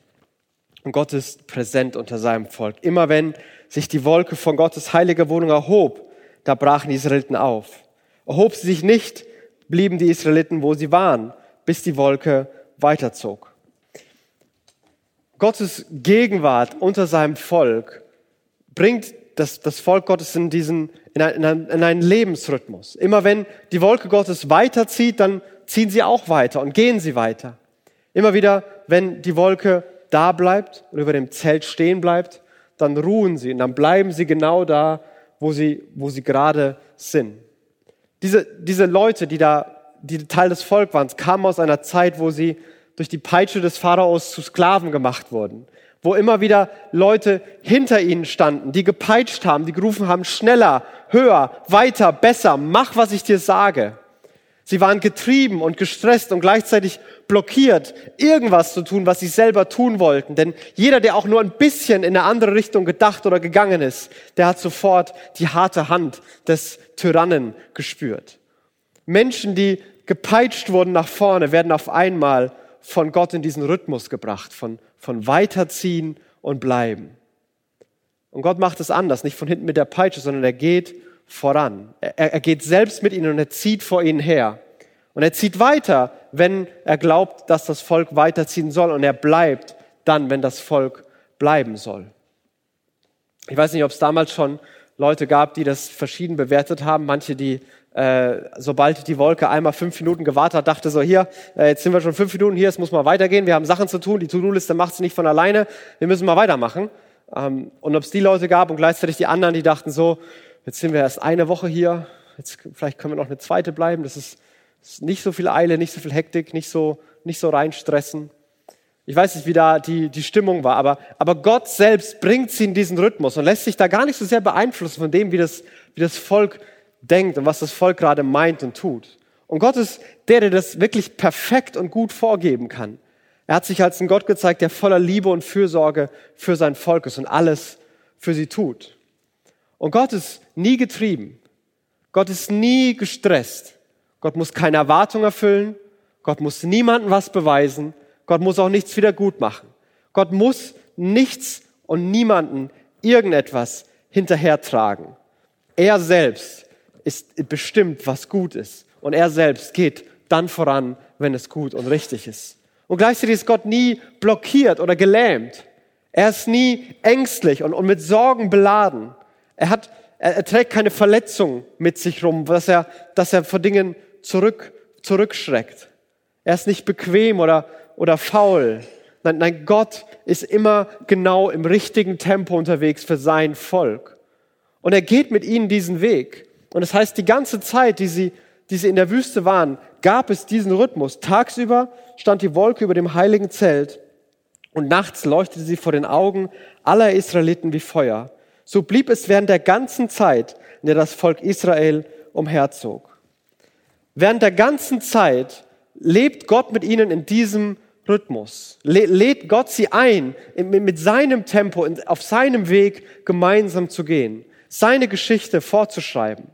Und 0.89 0.93
Gott 0.93 1.13
ist 1.13 1.47
präsent 1.47 1.97
unter 1.97 2.17
seinem 2.17 2.47
Volk. 2.47 2.77
Immer 2.81 3.11
wenn 3.11 3.35
sich 3.69 3.89
die 3.89 4.07
Wolke 4.07 4.37
von 4.37 4.57
Gottes 4.57 4.95
heiliger 4.95 5.29
Wohnung 5.29 5.51
erhob, 5.51 6.11
da 6.45 6.55
brachen 6.55 6.89
die 6.89 6.95
Israeliten 6.95 7.37
auf. 7.37 7.85
Erhob 8.27 8.55
sie 8.55 8.69
sich 8.69 8.83
nicht, 8.83 9.27
blieben 9.69 9.99
die 9.99 10.09
Israeliten, 10.09 10.63
wo 10.63 10.73
sie 10.73 10.91
waren, 10.91 11.35
bis 11.67 11.83
die 11.83 11.99
Wolke 11.99 12.49
weiterzog. 12.79 13.53
Gottes 15.37 15.85
Gegenwart 15.91 16.81
unter 16.81 17.07
seinem 17.07 17.37
Volk 17.37 18.03
bringt 18.75 19.13
das, 19.35 19.61
das 19.61 19.81
Volk 19.81 20.07
Gottes 20.07 20.35
in 20.37 20.49
diesen, 20.49 20.89
in, 21.13 21.21
ein, 21.21 21.35
in, 21.35 21.45
ein, 21.45 21.67
in 21.67 21.83
einen 21.83 22.01
Lebensrhythmus. 22.01 22.95
Immer 22.95 23.25
wenn 23.25 23.45
die 23.73 23.83
Wolke 23.83 24.09
Gottes 24.09 24.49
weiterzieht, 24.49 25.21
dann 25.21 25.43
ziehen 25.67 25.91
sie 25.91 26.03
auch 26.03 26.31
weiter 26.31 26.63
und 26.63 26.73
gehen 26.73 26.99
sie 26.99 27.15
weiter. 27.15 27.59
Immer 28.15 28.33
wieder, 28.33 28.65
wenn 28.87 29.21
die 29.21 29.37
Wolke 29.37 29.85
da 30.11 30.33
bleibt 30.33 30.85
und 30.91 30.99
über 30.99 31.13
dem 31.13 31.31
Zelt 31.31 31.65
stehen 31.65 32.01
bleibt, 32.01 32.43
dann 32.77 32.97
ruhen 32.97 33.37
sie 33.37 33.53
und 33.53 33.59
dann 33.59 33.75
bleiben 33.75 34.13
sie 34.13 34.27
genau 34.27 34.65
da, 34.65 35.01
wo 35.41 35.53
sie, 35.53 35.83
wo 35.95 36.11
sie 36.11 36.23
gerade 36.23 36.77
sind. 36.97 37.39
Diese, 38.23 38.47
diese 38.59 38.87
Leute, 38.87 39.27
die 39.27 39.39
da, 39.39 39.77
die 40.03 40.27
Teil 40.27 40.49
des 40.49 40.63
Volk 40.63 40.95
waren, 40.95 41.09
kamen 41.17 41.47
aus 41.47 41.61
einer 41.61 41.83
Zeit, 41.83 42.19
wo 42.19 42.31
sie 42.31 42.57
durch 42.97 43.09
die 43.09 43.19
Peitsche 43.19 43.61
des 43.61 43.79
Pharaos 43.79 44.33
zu 44.33 44.43
Sklaven 44.43 44.91
gemacht 44.91 45.31
wurden, 45.31 45.67
wo 46.03 46.15
immer 46.15 46.41
wieder 46.41 46.69
Leute 46.91 47.41
hinter 47.63 48.01
ihnen 48.01 48.25
standen, 48.25 48.73
die 48.73 48.83
gepeitscht 48.83 49.45
haben, 49.45 49.67
die 49.67 49.73
gerufen 49.73 50.09
haben, 50.09 50.25
schneller, 50.25 50.83
höher, 51.09 51.53
weiter, 51.69 52.13
besser, 52.13 52.57
mach, 52.57 52.97
was 52.97 53.13
ich 53.13 53.23
dir 53.23 53.39
sage. 53.39 53.97
Sie 54.71 54.83
waren 54.83 55.01
getrieben 55.01 55.63
und 55.63 55.79
gestresst 55.79 56.31
und 56.31 56.41
gleichzeitig 56.41 57.01
blockiert, 57.27 57.95
irgendwas 58.19 58.75
zu 58.75 58.83
tun, 58.83 59.07
was 59.07 59.19
sie 59.19 59.27
selber 59.27 59.71
tun 59.71 59.99
wollten. 59.99 60.35
Denn 60.35 60.53
jeder, 60.75 61.01
der 61.01 61.17
auch 61.17 61.25
nur 61.25 61.41
ein 61.41 61.53
bisschen 61.53 62.03
in 62.03 62.15
eine 62.15 62.27
andere 62.27 62.55
Richtung 62.55 62.85
gedacht 62.85 63.25
oder 63.25 63.41
gegangen 63.41 63.81
ist, 63.81 64.11
der 64.37 64.47
hat 64.47 64.59
sofort 64.59 65.15
die 65.39 65.49
harte 65.49 65.89
Hand 65.89 66.21
des 66.47 66.79
Tyrannen 66.97 67.55
gespürt. 67.73 68.41
Menschen, 69.07 69.55
die 69.55 69.83
gepeitscht 70.05 70.69
wurden 70.69 70.93
nach 70.93 71.09
vorne, 71.09 71.51
werden 71.51 71.73
auf 71.73 71.89
einmal 71.89 72.53
von 72.83 73.11
Gott 73.11 73.33
in 73.33 73.41
diesen 73.41 73.63
Rhythmus 73.63 74.11
gebracht, 74.11 74.53
von, 74.53 74.79
von 74.99 75.27
weiterziehen 75.27 76.19
und 76.43 76.61
bleiben. 76.61 77.17
Und 78.31 78.43
Gott 78.43 78.59
macht 78.59 78.81
es 78.81 78.91
anders, 78.91 79.25
nicht 79.25 79.39
von 79.39 79.49
hinten 79.49 79.65
mit 79.65 79.79
der 79.79 79.87
Peitsche, 79.87 80.21
sondern 80.21 80.45
er 80.45 80.53
geht 80.53 80.95
voran. 81.29 81.95
Er, 82.01 82.33
er 82.33 82.41
geht 82.41 82.63
selbst 82.63 83.03
mit 83.03 83.13
ihnen 83.13 83.31
und 83.31 83.39
er 83.39 83.51
zieht 83.51 83.83
vor 83.83 84.03
ihnen 84.03 84.19
her. 84.19 84.59
Und 85.15 85.23
er 85.23 85.33
zieht 85.33 85.59
weiter, 85.59 86.13
wenn 86.33 86.67
er 86.85 86.97
glaubt, 86.97 87.51
dass 87.51 87.65
das 87.65 87.81
Volk 87.81 88.09
weiterziehen 88.15 88.71
soll. 88.71 88.91
Und 88.91 89.03
er 89.03 89.13
bleibt 89.13 89.77
dann, 90.05 90.31
wenn 90.31 90.43
das 90.43 90.61
Volk 90.61 91.05
bleiben 91.39 91.77
soll. 91.77 92.07
Ich 93.49 93.57
weiß 93.57 93.73
nicht, 93.73 93.85
ob 93.85 93.91
es 93.91 93.99
damals 93.99 94.33
schon 94.33 94.59
Leute 94.97 95.27
gab, 95.27 95.55
die 95.55 95.65
das 95.65 95.89
verschieden 95.89 96.37
bewertet 96.37 96.85
haben. 96.85 97.07
Manche, 97.07 97.37
die, 97.37 97.61
äh, 97.95 98.43
sobald 98.59 99.07
die 99.07 99.17
Wolke 99.19 99.49
einmal 99.49 99.73
fünf 99.73 99.99
Minuten 100.01 100.25
gewartet 100.25 100.59
hat, 100.59 100.69
dachte 100.69 100.91
so, 100.91 101.01
hier, 101.01 101.29
äh, 101.57 101.69
jetzt 101.69 101.83
sind 101.83 101.93
wir 101.93 102.01
schon 102.01 102.13
fünf 102.15 102.33
Minuten 102.33 102.57
hier, 102.57 102.69
es 102.69 102.79
muss 102.79 102.93
mal 102.93 103.05
weitergehen. 103.05 103.47
Wir 103.47 103.55
haben 103.55 103.65
Sachen 103.65 103.89
zu 103.89 103.99
tun, 103.99 104.21
die 104.21 104.27
To-Do-Liste 104.27 104.75
macht 104.75 104.95
sie 104.95 105.03
nicht 105.03 105.15
von 105.15 105.27
alleine. 105.27 105.67
Wir 105.99 106.09
müssen 106.09 106.27
mal 106.27 106.37
weitermachen. 106.37 106.91
Ähm, 107.35 107.71
und 107.81 107.97
ob 107.97 108.03
es 108.03 108.11
die 108.11 108.21
Leute 108.21 108.49
gab 108.49 108.71
und 108.71 108.77
gleichzeitig 108.77 109.17
die 109.17 109.27
anderen, 109.27 109.55
die 109.55 109.63
dachten 109.63 109.91
so, 109.91 110.19
Jetzt 110.69 110.81
sind 110.81 110.93
wir 110.93 111.01
erst 111.01 111.23
eine 111.23 111.49
Woche 111.49 111.67
hier. 111.67 112.07
Jetzt, 112.37 112.59
vielleicht 112.75 112.99
können 112.99 113.13
wir 113.13 113.17
noch 113.17 113.29
eine 113.29 113.39
zweite 113.39 113.73
bleiben. 113.73 114.03
Das 114.03 114.19
ist, 114.19 114.39
ist 114.83 115.01
nicht 115.01 115.23
so 115.23 115.33
viel 115.33 115.49
Eile, 115.49 115.79
nicht 115.79 115.95
so 115.95 115.99
viel 115.99 116.13
Hektik, 116.13 116.53
nicht 116.53 116.69
so, 116.69 116.99
nicht 117.25 117.39
so 117.39 117.49
reinstressen. 117.49 118.29
Ich 119.07 119.17
weiß 119.17 119.37
nicht, 119.37 119.47
wie 119.47 119.55
da 119.55 119.79
die, 119.79 120.11
die 120.11 120.23
Stimmung 120.23 120.65
war, 120.65 120.77
aber, 120.77 120.99
aber 121.17 121.37
Gott 121.37 121.69
selbst 121.69 122.21
bringt 122.21 122.51
sie 122.51 122.65
in 122.65 122.75
diesen 122.75 122.99
Rhythmus 122.99 123.39
und 123.39 123.47
lässt 123.47 123.65
sich 123.65 123.79
da 123.79 123.89
gar 123.89 124.05
nicht 124.05 124.17
so 124.17 124.27
sehr 124.27 124.43
beeinflussen 124.43 125.01
von 125.01 125.11
dem, 125.11 125.33
wie 125.33 125.39
das, 125.39 125.65
wie 125.95 126.03
das 126.03 126.19
Volk 126.19 126.61
denkt 127.01 127.39
und 127.39 127.47
was 127.47 127.61
das 127.61 127.73
Volk 127.73 127.97
gerade 127.97 128.23
meint 128.23 128.63
und 128.63 128.77
tut. 128.77 129.17
Und 129.47 129.61
Gott 129.61 129.77
ist 129.77 130.03
der, 130.29 130.41
der 130.41 130.51
das 130.51 130.83
wirklich 130.83 131.17
perfekt 131.17 131.79
und 131.79 131.91
gut 131.91 132.13
vorgeben 132.13 132.69
kann. 132.69 132.99
Er 133.47 133.55
hat 133.55 133.65
sich 133.65 133.83
als 133.83 134.03
ein 134.03 134.07
Gott 134.07 134.27
gezeigt, 134.27 134.61
der 134.61 134.69
voller 134.69 134.99
Liebe 134.99 135.31
und 135.31 135.45
Fürsorge 135.45 136.11
für 136.35 136.57
sein 136.57 136.75
Volk 136.75 137.07
ist 137.07 137.17
und 137.17 137.25
alles 137.25 137.79
für 138.19 138.35
sie 138.35 138.49
tut. 138.49 138.98
Und 139.79 139.93
Gott 139.93 140.13
ist 140.13 140.41
nie 140.55 140.77
getrieben. 140.77 141.41
Gott 142.13 142.31
ist 142.31 142.51
nie 142.51 142.97
gestresst. 142.97 143.75
Gott 144.21 144.37
muss 144.37 144.53
keine 144.53 144.77
Erwartung 144.77 145.23
erfüllen. 145.23 145.77
Gott 146.23 146.41
muss 146.41 146.63
niemandem 146.63 147.11
was 147.11 147.31
beweisen. 147.31 147.95
Gott 148.27 148.41
muss 148.41 148.59
auch 148.59 148.69
nichts 148.69 148.97
wieder 148.97 149.13
gut 149.13 149.41
machen. 149.41 149.69
Gott 150.13 150.33
muss 150.33 150.75
nichts 150.97 151.63
und 151.87 152.11
niemanden 152.11 152.71
irgendetwas 153.03 153.87
hinterhertragen. 154.11 155.17
Er 155.77 156.01
selbst 156.01 156.67
ist 157.05 157.49
bestimmt, 157.49 158.07
was 158.07 158.29
gut 158.29 158.55
ist. 158.55 158.85
Und 159.01 159.13
er 159.13 159.31
selbst 159.31 159.73
geht 159.75 160.05
dann 160.29 160.49
voran, 160.49 160.97
wenn 161.19 161.35
es 161.35 161.49
gut 161.49 161.73
und 161.73 161.87
richtig 161.87 162.27
ist. 162.27 162.59
Und 162.89 162.99
gleichzeitig 162.99 163.35
ist 163.35 163.47
Gott 163.47 163.65
nie 163.65 164.01
blockiert 164.21 164.81
oder 164.81 164.97
gelähmt. 164.97 165.65
Er 166.13 166.31
ist 166.31 166.49
nie 166.49 166.97
ängstlich 167.03 167.63
und, 167.63 167.75
und 167.75 167.87
mit 167.87 168.01
Sorgen 168.01 168.51
beladen. 168.51 169.15
Er, 169.59 169.71
hat, 169.71 169.91
er, 170.19 170.37
er 170.37 170.45
trägt 170.45 170.71
keine 170.71 170.91
Verletzung 170.91 171.65
mit 171.79 171.99
sich 171.99 172.25
rum, 172.25 172.45
dass 172.45 172.69
er, 172.69 172.87
dass 173.15 173.33
er 173.33 173.45
vor 173.45 173.59
Dingen 173.59 173.97
zurück, 174.23 174.73
zurückschreckt. 175.03 175.89
Er 176.45 176.55
ist 176.55 176.67
nicht 176.67 176.85
bequem 176.85 177.41
oder, 177.41 177.67
oder 177.97 178.17
faul. 178.17 178.81
Nein, 179.25 179.39
nein, 179.39 179.67
Gott 179.67 180.07
ist 180.25 180.45
immer 180.45 180.87
genau 181.09 181.51
im 181.51 181.65
richtigen 181.65 182.19
Tempo 182.19 182.57
unterwegs 182.57 183.05
für 183.05 183.17
sein 183.17 183.57
Volk. 183.57 184.17
Und 184.81 184.93
er 184.93 185.03
geht 185.03 185.33
mit 185.33 185.45
ihnen 185.45 185.69
diesen 185.69 186.01
Weg. 186.01 186.49
Und 186.73 186.83
das 186.83 186.95
heißt, 186.95 187.19
die 187.19 187.25
ganze 187.25 187.59
Zeit, 187.59 187.99
die 187.99 188.07
sie, 188.07 188.33
die 188.71 188.77
sie 188.77 188.89
in 188.89 188.97
der 188.97 189.11
Wüste 189.11 189.45
waren, 189.45 189.77
gab 190.03 190.31
es 190.31 190.47
diesen 190.47 190.71
Rhythmus. 190.71 191.19
Tagsüber 191.19 191.91
stand 192.17 192.43
die 192.43 192.55
Wolke 192.55 192.85
über 192.85 192.95
dem 192.95 193.15
heiligen 193.15 193.51
Zelt 193.51 193.99
und 194.73 194.87
nachts 194.87 195.25
leuchtete 195.25 195.65
sie 195.65 195.77
vor 195.77 195.93
den 195.93 196.05
Augen 196.05 196.49
aller 196.85 197.11
Israeliten 197.11 197.73
wie 197.73 197.81
Feuer. 197.81 198.31
So 198.71 198.83
blieb 198.83 199.09
es 199.09 199.31
während 199.31 199.49
der 199.49 199.61
ganzen 199.61 200.11
Zeit, 200.11 200.55
in 200.83 200.89
der 200.89 200.95
das 200.95 201.15
Volk 201.15 201.41
Israel 201.41 202.05
umherzog. 202.35 203.19
Während 204.15 204.43
der 204.43 204.51
ganzen 204.51 205.01
Zeit 205.01 205.65
lebt 205.95 206.47
Gott 206.47 206.71
mit 206.71 206.85
ihnen 206.85 207.11
in 207.11 207.25
diesem 207.25 207.79
Rhythmus. 208.07 208.79
Lädt 208.83 209.49
Gott 209.49 209.71
sie 209.71 209.91
ein, 209.91 210.35
mit 210.55 210.99
seinem 210.99 211.47
Tempo, 211.47 211.89
auf 212.05 212.21
seinem 212.21 212.69
Weg 212.69 213.25
gemeinsam 213.25 213.89
zu 213.89 214.05
gehen, 214.05 214.45
seine 214.69 215.09
Geschichte 215.09 215.63
fortzuschreiben. 215.63 216.49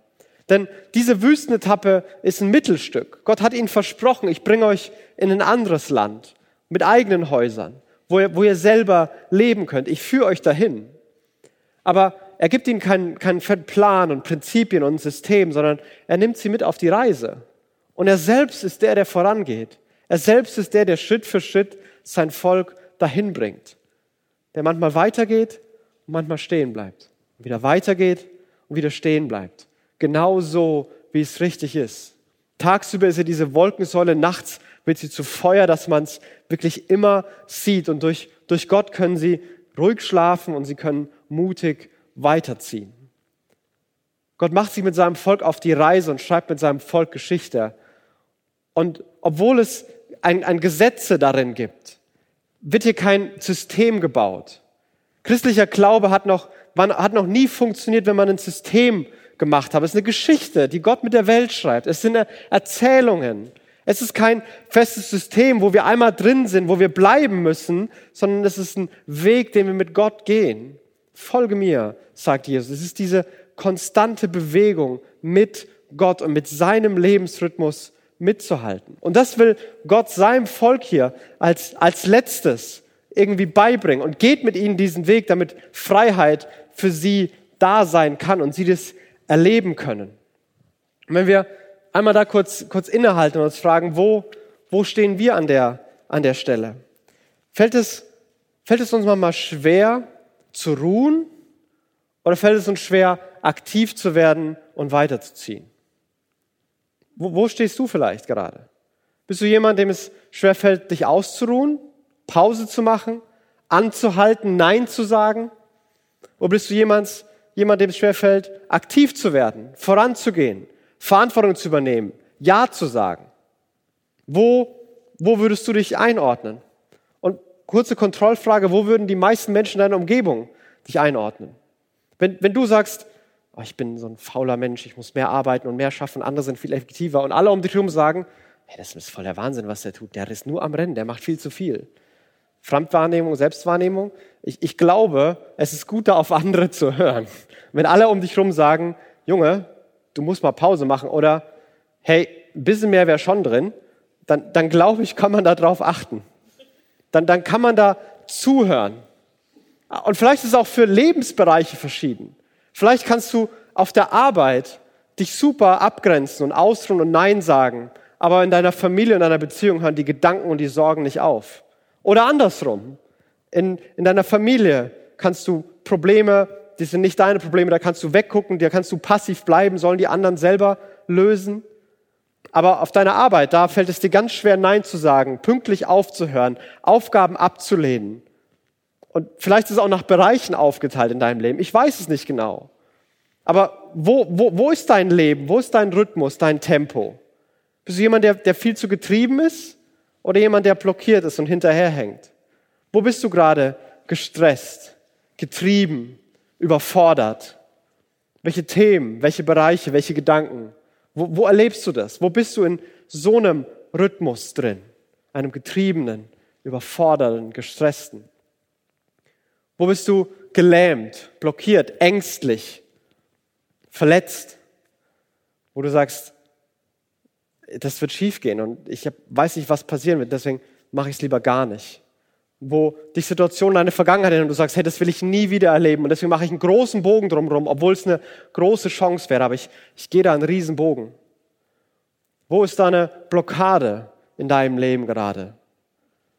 Denn 0.49 0.68
diese 0.94 1.21
Wüstenetappe 1.21 2.04
ist 2.23 2.40
ein 2.40 2.52
Mittelstück. 2.52 3.25
Gott 3.25 3.40
hat 3.40 3.54
ihnen 3.54 3.66
versprochen, 3.66 4.28
ich 4.28 4.44
bringe 4.44 4.66
euch 4.66 4.92
in 5.16 5.33
ein 5.33 5.42
anderes 5.42 5.90
Land 5.90 6.35
mit 6.68 6.85
eigenen 6.85 7.30
Häusern, 7.30 7.83
wo 8.09 8.21
ihr, 8.21 8.37
wo 8.37 8.44
ihr 8.44 8.54
selber 8.54 9.11
leben 9.30 9.66
könnt. 9.66 9.88
Ich 9.88 10.00
führe 10.00 10.26
euch 10.26 10.42
dahin. 10.42 10.93
Aber 11.84 12.14
er 12.38 12.48
gibt 12.48 12.66
ihnen 12.66 12.80
keinen, 12.80 13.18
keinen 13.18 13.40
Plan 13.40 14.10
und 14.10 14.24
Prinzipien 14.24 14.82
und 14.82 15.00
System, 15.00 15.52
sondern 15.52 15.78
er 16.06 16.16
nimmt 16.16 16.36
sie 16.36 16.48
mit 16.48 16.62
auf 16.62 16.78
die 16.78 16.88
Reise. 16.88 17.42
Und 17.94 18.08
er 18.08 18.18
selbst 18.18 18.64
ist 18.64 18.82
der, 18.82 18.94
der 18.94 19.06
vorangeht. 19.06 19.78
Er 20.08 20.18
selbst 20.18 20.58
ist 20.58 20.74
der, 20.74 20.84
der 20.84 20.96
Schritt 20.96 21.26
für 21.26 21.40
Schritt 21.40 21.78
sein 22.02 22.30
Volk 22.30 22.74
dahin 22.98 23.32
bringt. 23.32 23.76
Der 24.54 24.62
manchmal 24.62 24.94
weitergeht 24.94 25.60
und 26.06 26.12
manchmal 26.12 26.38
stehen 26.38 26.72
bleibt. 26.72 27.10
Und 27.38 27.44
wieder 27.44 27.62
weitergeht 27.62 28.26
und 28.68 28.76
wieder 28.76 28.90
stehen 28.90 29.28
bleibt. 29.28 29.68
Genau 29.98 30.40
so, 30.40 30.90
wie 31.12 31.20
es 31.20 31.40
richtig 31.40 31.76
ist. 31.76 32.14
Tagsüber 32.58 33.08
ist 33.08 33.18
er 33.18 33.24
diese 33.24 33.54
Wolkensäule, 33.54 34.14
nachts 34.14 34.60
wird 34.84 34.98
sie 34.98 35.10
zu 35.10 35.24
Feuer, 35.24 35.66
dass 35.66 35.88
man 35.88 36.04
es 36.04 36.20
wirklich 36.48 36.90
immer 36.90 37.24
sieht. 37.46 37.88
Und 37.88 38.02
durch, 38.02 38.28
durch 38.46 38.68
Gott 38.68 38.92
können 38.92 39.16
sie 39.16 39.40
ruhig 39.78 40.02
schlafen 40.02 40.54
und 40.54 40.64
sie 40.64 40.74
können 40.74 41.08
mutig 41.28 41.90
weiterziehen. 42.14 42.93
Gott 44.38 44.52
macht 44.52 44.73
sich 44.73 44.85
mit 44.85 44.95
seinem 44.95 45.14
Volk 45.14 45.43
auf 45.43 45.61
die 45.61 45.73
Reise 45.73 46.11
und 46.11 46.21
schreibt 46.21 46.50
mit 46.50 46.59
seinem 46.59 46.81
Volk 46.81 47.12
Geschichte. 47.12 47.75
Und 48.73 49.04
obwohl 49.21 49.61
es 49.61 49.87
ein, 50.23 50.45
ein 50.45 50.61
Gesetze 50.61 51.19
darin 51.19 51.54
gibt, 51.54 51.99
wird 52.61 52.83
hier 52.83 52.95
kein 52.95 53.31
System 53.38 54.00
gebaut. 54.00 54.61
Christlicher 55.23 55.66
Glaube 55.66 56.11
hat 56.11 56.26
noch, 56.26 56.49
hat 56.76 57.12
noch 57.12 57.26
nie 57.26 57.47
funktioniert, 57.47 58.07
wenn 58.07 58.16
man 58.16 58.28
ein 58.28 58.38
System 58.38 59.07
gemacht 59.38 59.75
hat. 59.75 59.83
Es 59.83 59.90
ist 59.90 59.97
eine 59.97 60.02
Geschichte, 60.02 60.69
die 60.69 60.81
Gott 60.81 61.04
mit 61.04 61.12
der 61.12 61.26
Welt 61.26 61.52
schreibt. 61.52 61.87
Es 61.87 62.02
sind 62.02 62.16
Erzählungen. 62.50 63.50
Es 63.87 64.00
ist 64.00 64.14
kein 64.14 64.43
festes 64.69 65.11
System, 65.11 65.61
wo 65.61 65.73
wir 65.73 65.85
einmal 65.85 66.12
drin 66.12 66.47
sind, 66.47 66.69
wo 66.69 66.81
wir 66.81 66.88
bleiben 66.88 67.43
müssen, 67.43 67.90
sondern 68.12 68.45
es 68.45 68.59
ist 68.59 68.78
ein 68.78 68.88
Weg, 69.07 69.52
den 69.52 69.66
wir 69.66 69.75
mit 69.75 69.95
Gott 69.95 70.25
gehen. 70.25 70.78
Folge 71.14 71.54
mir, 71.54 71.97
sagt 72.12 72.49
Jesus. 72.49 72.71
Es 72.71 72.85
ist 72.85 72.99
diese 72.99 73.25
konstante 73.56 74.28
Bewegung 74.28 75.00
mit 75.23 75.68
Gott 75.97 76.21
und 76.21 76.33
mit 76.33 76.49
seinem 76.49 76.97
Lebensrhythmus 76.99 77.92
mitzuhalten. 78.18 78.97
Und 79.00 79.16
das 79.16 79.38
will 79.38 79.56
Gott 79.87 80.11
seinem 80.11 80.47
Volk 80.47 80.83
hier 80.83 81.14
als, 81.38 81.76
als 81.76 82.06
letztes 82.06 82.83
irgendwie 83.11 83.47
beibringen 83.47 84.04
und 84.04 84.18
geht 84.18 84.44
mit 84.44 84.56
ihnen 84.56 84.76
diesen 84.76 85.06
Weg, 85.06 85.28
damit 85.28 85.54
Freiheit 85.73 86.49
für 86.73 86.90
sie 86.90 87.30
da 87.59 87.87
sein 87.87 88.18
kann 88.18 88.42
und 88.42 88.54
sie 88.54 88.64
das 88.64 88.94
erleben 89.28 89.76
können. 89.76 90.11
Und 91.09 91.14
wenn 91.14 91.26
wir 91.26 91.47
einmal 91.92 92.14
da 92.14 92.25
kurz, 92.25 92.68
kurz 92.68 92.88
innehalten 92.88 93.38
und 93.38 93.44
uns 93.44 93.59
fragen, 93.59 93.97
wo, 93.97 94.25
wo 94.71 94.83
stehen 94.85 95.18
wir 95.18 95.37
an 95.37 95.47
der, 95.47 95.80
an 96.09 96.23
der 96.23 96.35
Stelle? 96.35 96.76
Fällt 97.52 97.75
es, 97.75 98.04
fällt 98.64 98.80
es 98.80 98.92
uns 98.92 99.06
manchmal 99.06 99.33
schwer, 99.33 100.09
zu 100.54 100.75
ruhen 100.75 101.26
oder 102.25 102.37
fällt 102.37 102.58
es 102.58 102.68
uns 102.68 102.80
schwer, 102.80 103.18
aktiv 103.42 103.94
zu 103.94 104.14
werden 104.14 104.56
und 104.75 104.92
weiterzuziehen? 104.92 105.70
Wo, 107.16 107.34
wo 107.34 107.49
stehst 107.49 107.78
du 107.78 107.87
vielleicht 107.87 108.26
gerade? 108.26 108.68
Bist 109.26 109.40
du 109.40 109.46
jemand, 109.46 109.78
dem 109.78 109.90
es 109.90 110.11
schwer 110.30 110.54
fällt, 110.54 110.90
dich 110.90 111.06
auszuruhen, 111.06 111.78
Pause 112.26 112.66
zu 112.66 112.82
machen, 112.82 113.20
anzuhalten, 113.68 114.56
Nein 114.56 114.87
zu 114.87 115.04
sagen? 115.04 115.50
Oder 116.38 116.50
bist 116.50 116.70
du 116.70 116.75
jemand, 116.75 117.25
jemand, 117.54 117.80
dem 117.80 117.90
es 117.90 117.96
schwer 117.96 118.14
fällt, 118.14 118.50
aktiv 118.68 119.14
zu 119.14 119.32
werden, 119.32 119.70
voranzugehen, 119.76 120.66
Verantwortung 120.99 121.54
zu 121.54 121.68
übernehmen, 121.68 122.12
Ja 122.38 122.70
zu 122.70 122.87
sagen? 122.87 123.26
Wo, 124.26 124.80
wo 125.18 125.38
würdest 125.38 125.66
du 125.68 125.73
dich 125.73 125.96
einordnen? 125.96 126.61
Kurze 127.66 127.97
Kontrollfrage, 127.97 128.71
wo 128.71 128.87
würden 128.87 129.06
die 129.06 129.16
meisten 129.16 129.52
Menschen 129.52 129.78
in 129.78 129.80
deiner 129.80 129.97
Umgebung 129.97 130.49
dich 130.87 131.00
einordnen? 131.00 131.54
Wenn, 132.18 132.38
wenn 132.40 132.52
du 132.52 132.66
sagst, 132.66 133.06
oh, 133.56 133.62
ich 133.62 133.76
bin 133.76 133.99
so 133.99 134.09
ein 134.09 134.16
fauler 134.16 134.56
Mensch, 134.56 134.87
ich 134.87 134.97
muss 134.97 135.14
mehr 135.14 135.28
arbeiten 135.28 135.68
und 135.68 135.76
mehr 135.76 135.90
schaffen, 135.90 136.23
andere 136.23 136.44
sind 136.44 136.59
viel 136.59 136.73
effektiver 136.73 137.23
und 137.23 137.33
alle 137.33 137.50
um 137.50 137.62
dich 137.62 137.75
herum 137.75 137.88
sagen, 137.88 138.26
hey, 138.66 138.76
das 138.78 138.94
ist 138.94 139.11
voll 139.11 139.25
der 139.25 139.37
Wahnsinn, 139.37 139.68
was 139.68 139.83
der 139.83 139.92
tut, 139.92 140.14
der 140.14 140.28
ist 140.30 140.47
nur 140.47 140.62
am 140.62 140.75
Rennen, 140.75 140.94
der 140.94 141.04
macht 141.04 141.23
viel 141.23 141.38
zu 141.38 141.50
viel. 141.50 141.88
Fremdwahrnehmung, 142.61 143.35
Selbstwahrnehmung. 143.35 144.11
Ich, 144.40 144.62
ich 144.62 144.78
glaube, 144.78 145.37
es 145.59 145.75
ist 145.75 145.87
gut, 145.87 146.09
da 146.09 146.14
auf 146.14 146.33
andere 146.33 146.71
zu 146.71 146.97
hören. 146.97 147.26
Wenn 147.73 147.85
alle 147.85 148.09
um 148.09 148.23
dich 148.23 148.37
herum 148.37 148.52
sagen, 148.52 148.97
Junge, 149.26 149.66
du 150.14 150.23
musst 150.23 150.42
mal 150.42 150.52
Pause 150.52 150.87
machen 150.87 151.11
oder 151.11 151.42
hey, 152.00 152.26
ein 152.54 152.64
bisschen 152.64 152.88
mehr 152.90 153.06
wäre 153.06 153.18
schon 153.18 153.42
drin, 153.42 153.75
dann, 154.26 154.52
dann 154.54 154.71
glaube 154.71 155.02
ich, 155.02 155.14
kann 155.14 155.33
man 155.33 155.44
darauf 155.44 155.83
achten 155.83 156.23
dann, 157.14 157.26
dann 157.26 157.44
kann 157.44 157.61
man 157.61 157.76
da 157.76 157.97
zuhören. 158.26 158.94
Und 160.04 160.16
vielleicht 160.16 160.44
ist 160.44 160.50
es 160.50 160.54
auch 160.54 160.66
für 160.66 160.85
Lebensbereiche 160.85 161.76
verschieden. 161.76 162.35
Vielleicht 162.73 163.06
kannst 163.06 163.33
du 163.33 163.49
auf 163.75 163.92
der 163.92 164.12
Arbeit 164.12 164.80
dich 165.18 165.35
super 165.35 165.80
abgrenzen 165.80 166.44
und 166.44 166.52
ausruhen 166.52 167.00
und 167.00 167.11
Nein 167.11 167.42
sagen, 167.42 167.90
aber 168.18 168.42
in 168.42 168.50
deiner 168.50 168.73
Familie 168.73 169.14
und 169.14 169.21
deiner 169.21 169.38
Beziehung 169.38 169.80
hören 169.80 169.94
die 169.94 170.04
Gedanken 170.04 170.50
und 170.50 170.59
die 170.59 170.66
Sorgen 170.66 171.02
nicht 171.02 171.21
auf. 171.21 171.62
Oder 172.02 172.26
andersrum. 172.26 172.99
In, 173.50 173.78
in 173.97 174.04
deiner 174.04 174.25
Familie 174.25 174.90
kannst 175.16 175.47
du 175.47 175.62
Probleme, 175.85 176.49
die 176.78 176.85
sind 176.85 177.02
nicht 177.02 177.21
deine 177.21 177.38
Probleme, 177.38 177.71
da 177.71 177.78
kannst 177.78 178.02
du 178.02 178.12
weggucken, 178.12 178.59
da 178.59 178.71
kannst 178.71 178.90
du 178.90 178.99
passiv 178.99 179.44
bleiben, 179.44 179.78
sollen 179.78 179.99
die 179.99 180.09
anderen 180.09 180.37
selber 180.37 180.78
lösen. 181.06 181.62
Aber 182.54 182.82
auf 182.82 182.92
deiner 182.92 183.16
Arbeit, 183.16 183.52
da 183.52 183.66
fällt 183.66 183.88
es 183.88 183.99
dir 183.99 184.11
ganz 184.11 184.32
schwer, 184.32 184.56
Nein 184.56 184.84
zu 184.84 184.96
sagen, 184.96 185.40
pünktlich 185.42 185.87
aufzuhören, 185.87 186.56
Aufgaben 186.82 187.37
abzulehnen. 187.37 188.23
Und 189.08 189.28
vielleicht 189.38 189.66
ist 189.66 189.73
es 189.73 189.78
auch 189.78 189.88
nach 189.88 190.02
Bereichen 190.02 190.54
aufgeteilt 190.54 191.11
in 191.11 191.18
deinem 191.18 191.40
Leben. 191.40 191.58
Ich 191.58 191.75
weiß 191.75 191.99
es 191.99 192.06
nicht 192.06 192.26
genau. 192.26 192.70
Aber 193.44 193.90
wo, 193.94 194.26
wo, 194.30 194.56
wo 194.56 194.70
ist 194.70 194.88
dein 194.88 195.11
Leben? 195.11 195.49
Wo 195.49 195.58
ist 195.58 195.75
dein 195.75 195.92
Rhythmus, 195.92 196.38
dein 196.38 196.61
Tempo? 196.61 197.18
Bist 197.84 197.99
du 197.99 198.02
jemand, 198.02 198.23
der, 198.23 198.34
der 198.34 198.54
viel 198.54 198.76
zu 198.76 198.87
getrieben 198.87 199.40
ist? 199.40 199.76
Oder 200.23 200.38
jemand, 200.38 200.64
der 200.64 200.76
blockiert 200.76 201.25
ist 201.25 201.40
und 201.40 201.46
hinterherhängt? 201.46 202.30
Wo 202.92 203.02
bist 203.02 203.25
du 203.25 203.30
gerade 203.30 203.75
gestresst, 204.06 204.94
getrieben, 205.38 206.20
überfordert? 206.61 207.58
Welche 208.44 208.64
Themen, 208.64 209.23
welche 209.23 209.42
Bereiche, 209.42 209.92
welche 209.92 210.14
Gedanken? 210.14 210.73
Wo, 211.14 211.37
wo 211.37 211.47
erlebst 211.47 211.87
du 211.87 211.92
das? 211.92 212.21
Wo 212.21 212.30
bist 212.30 212.56
du 212.56 212.64
in 212.64 212.80
so 213.06 213.38
einem 213.38 213.66
Rhythmus 213.97 214.54
drin? 214.54 214.83
Einem 215.33 215.52
getriebenen, 215.52 216.28
überforderten, 216.62 217.52
gestressten? 217.52 218.25
Wo 219.76 219.87
bist 219.87 220.06
du 220.06 220.28
gelähmt, 220.52 221.30
blockiert, 221.40 222.00
ängstlich, 222.00 222.83
verletzt? 223.90 224.59
Wo 225.73 225.83
du 225.83 225.90
sagst, 225.90 226.33
das 227.80 228.00
wird 228.00 228.12
schiefgehen 228.12 228.61
und 228.61 228.88
ich 228.88 229.09
weiß 229.30 229.56
nicht, 229.56 229.68
was 229.68 229.83
passieren 229.85 230.21
wird, 230.21 230.33
deswegen 230.33 230.61
mache 230.92 231.11
ich 231.11 231.16
es 231.16 231.23
lieber 231.23 231.40
gar 231.40 231.66
nicht 231.66 232.03
wo 232.61 232.96
dich 233.14 233.26
Situationen 233.26 233.76
eine 233.76 233.90
Vergangenheit 233.90 234.40
und 234.40 234.49
du 234.49 234.54
sagst, 234.54 234.76
hey, 234.76 234.82
das 234.82 235.00
will 235.00 235.08
ich 235.08 235.23
nie 235.23 235.50
wieder 235.50 235.73
erleben 235.73 236.04
und 236.04 236.08
deswegen 236.08 236.30
mache 236.30 236.44
ich 236.44 236.50
einen 236.50 236.58
großen 236.58 237.02
Bogen 237.02 237.28
drumherum, 237.28 237.66
obwohl 237.66 237.92
es 237.92 238.06
eine 238.06 238.20
große 238.52 238.88
Chance 238.88 239.28
wäre, 239.30 239.44
aber 239.44 239.54
ich, 239.54 239.68
ich 239.96 240.08
gehe 240.08 240.23
da 240.23 240.32
einen 240.32 240.42
riesen 240.42 240.76
Bogen. 240.76 241.12
Wo 242.49 242.64
ist 242.64 242.78
da 242.78 242.87
eine 242.87 243.11
Blockade 243.30 244.11
in 244.37 244.49
deinem 244.49 244.78
Leben 244.78 245.06
gerade? 245.06 245.54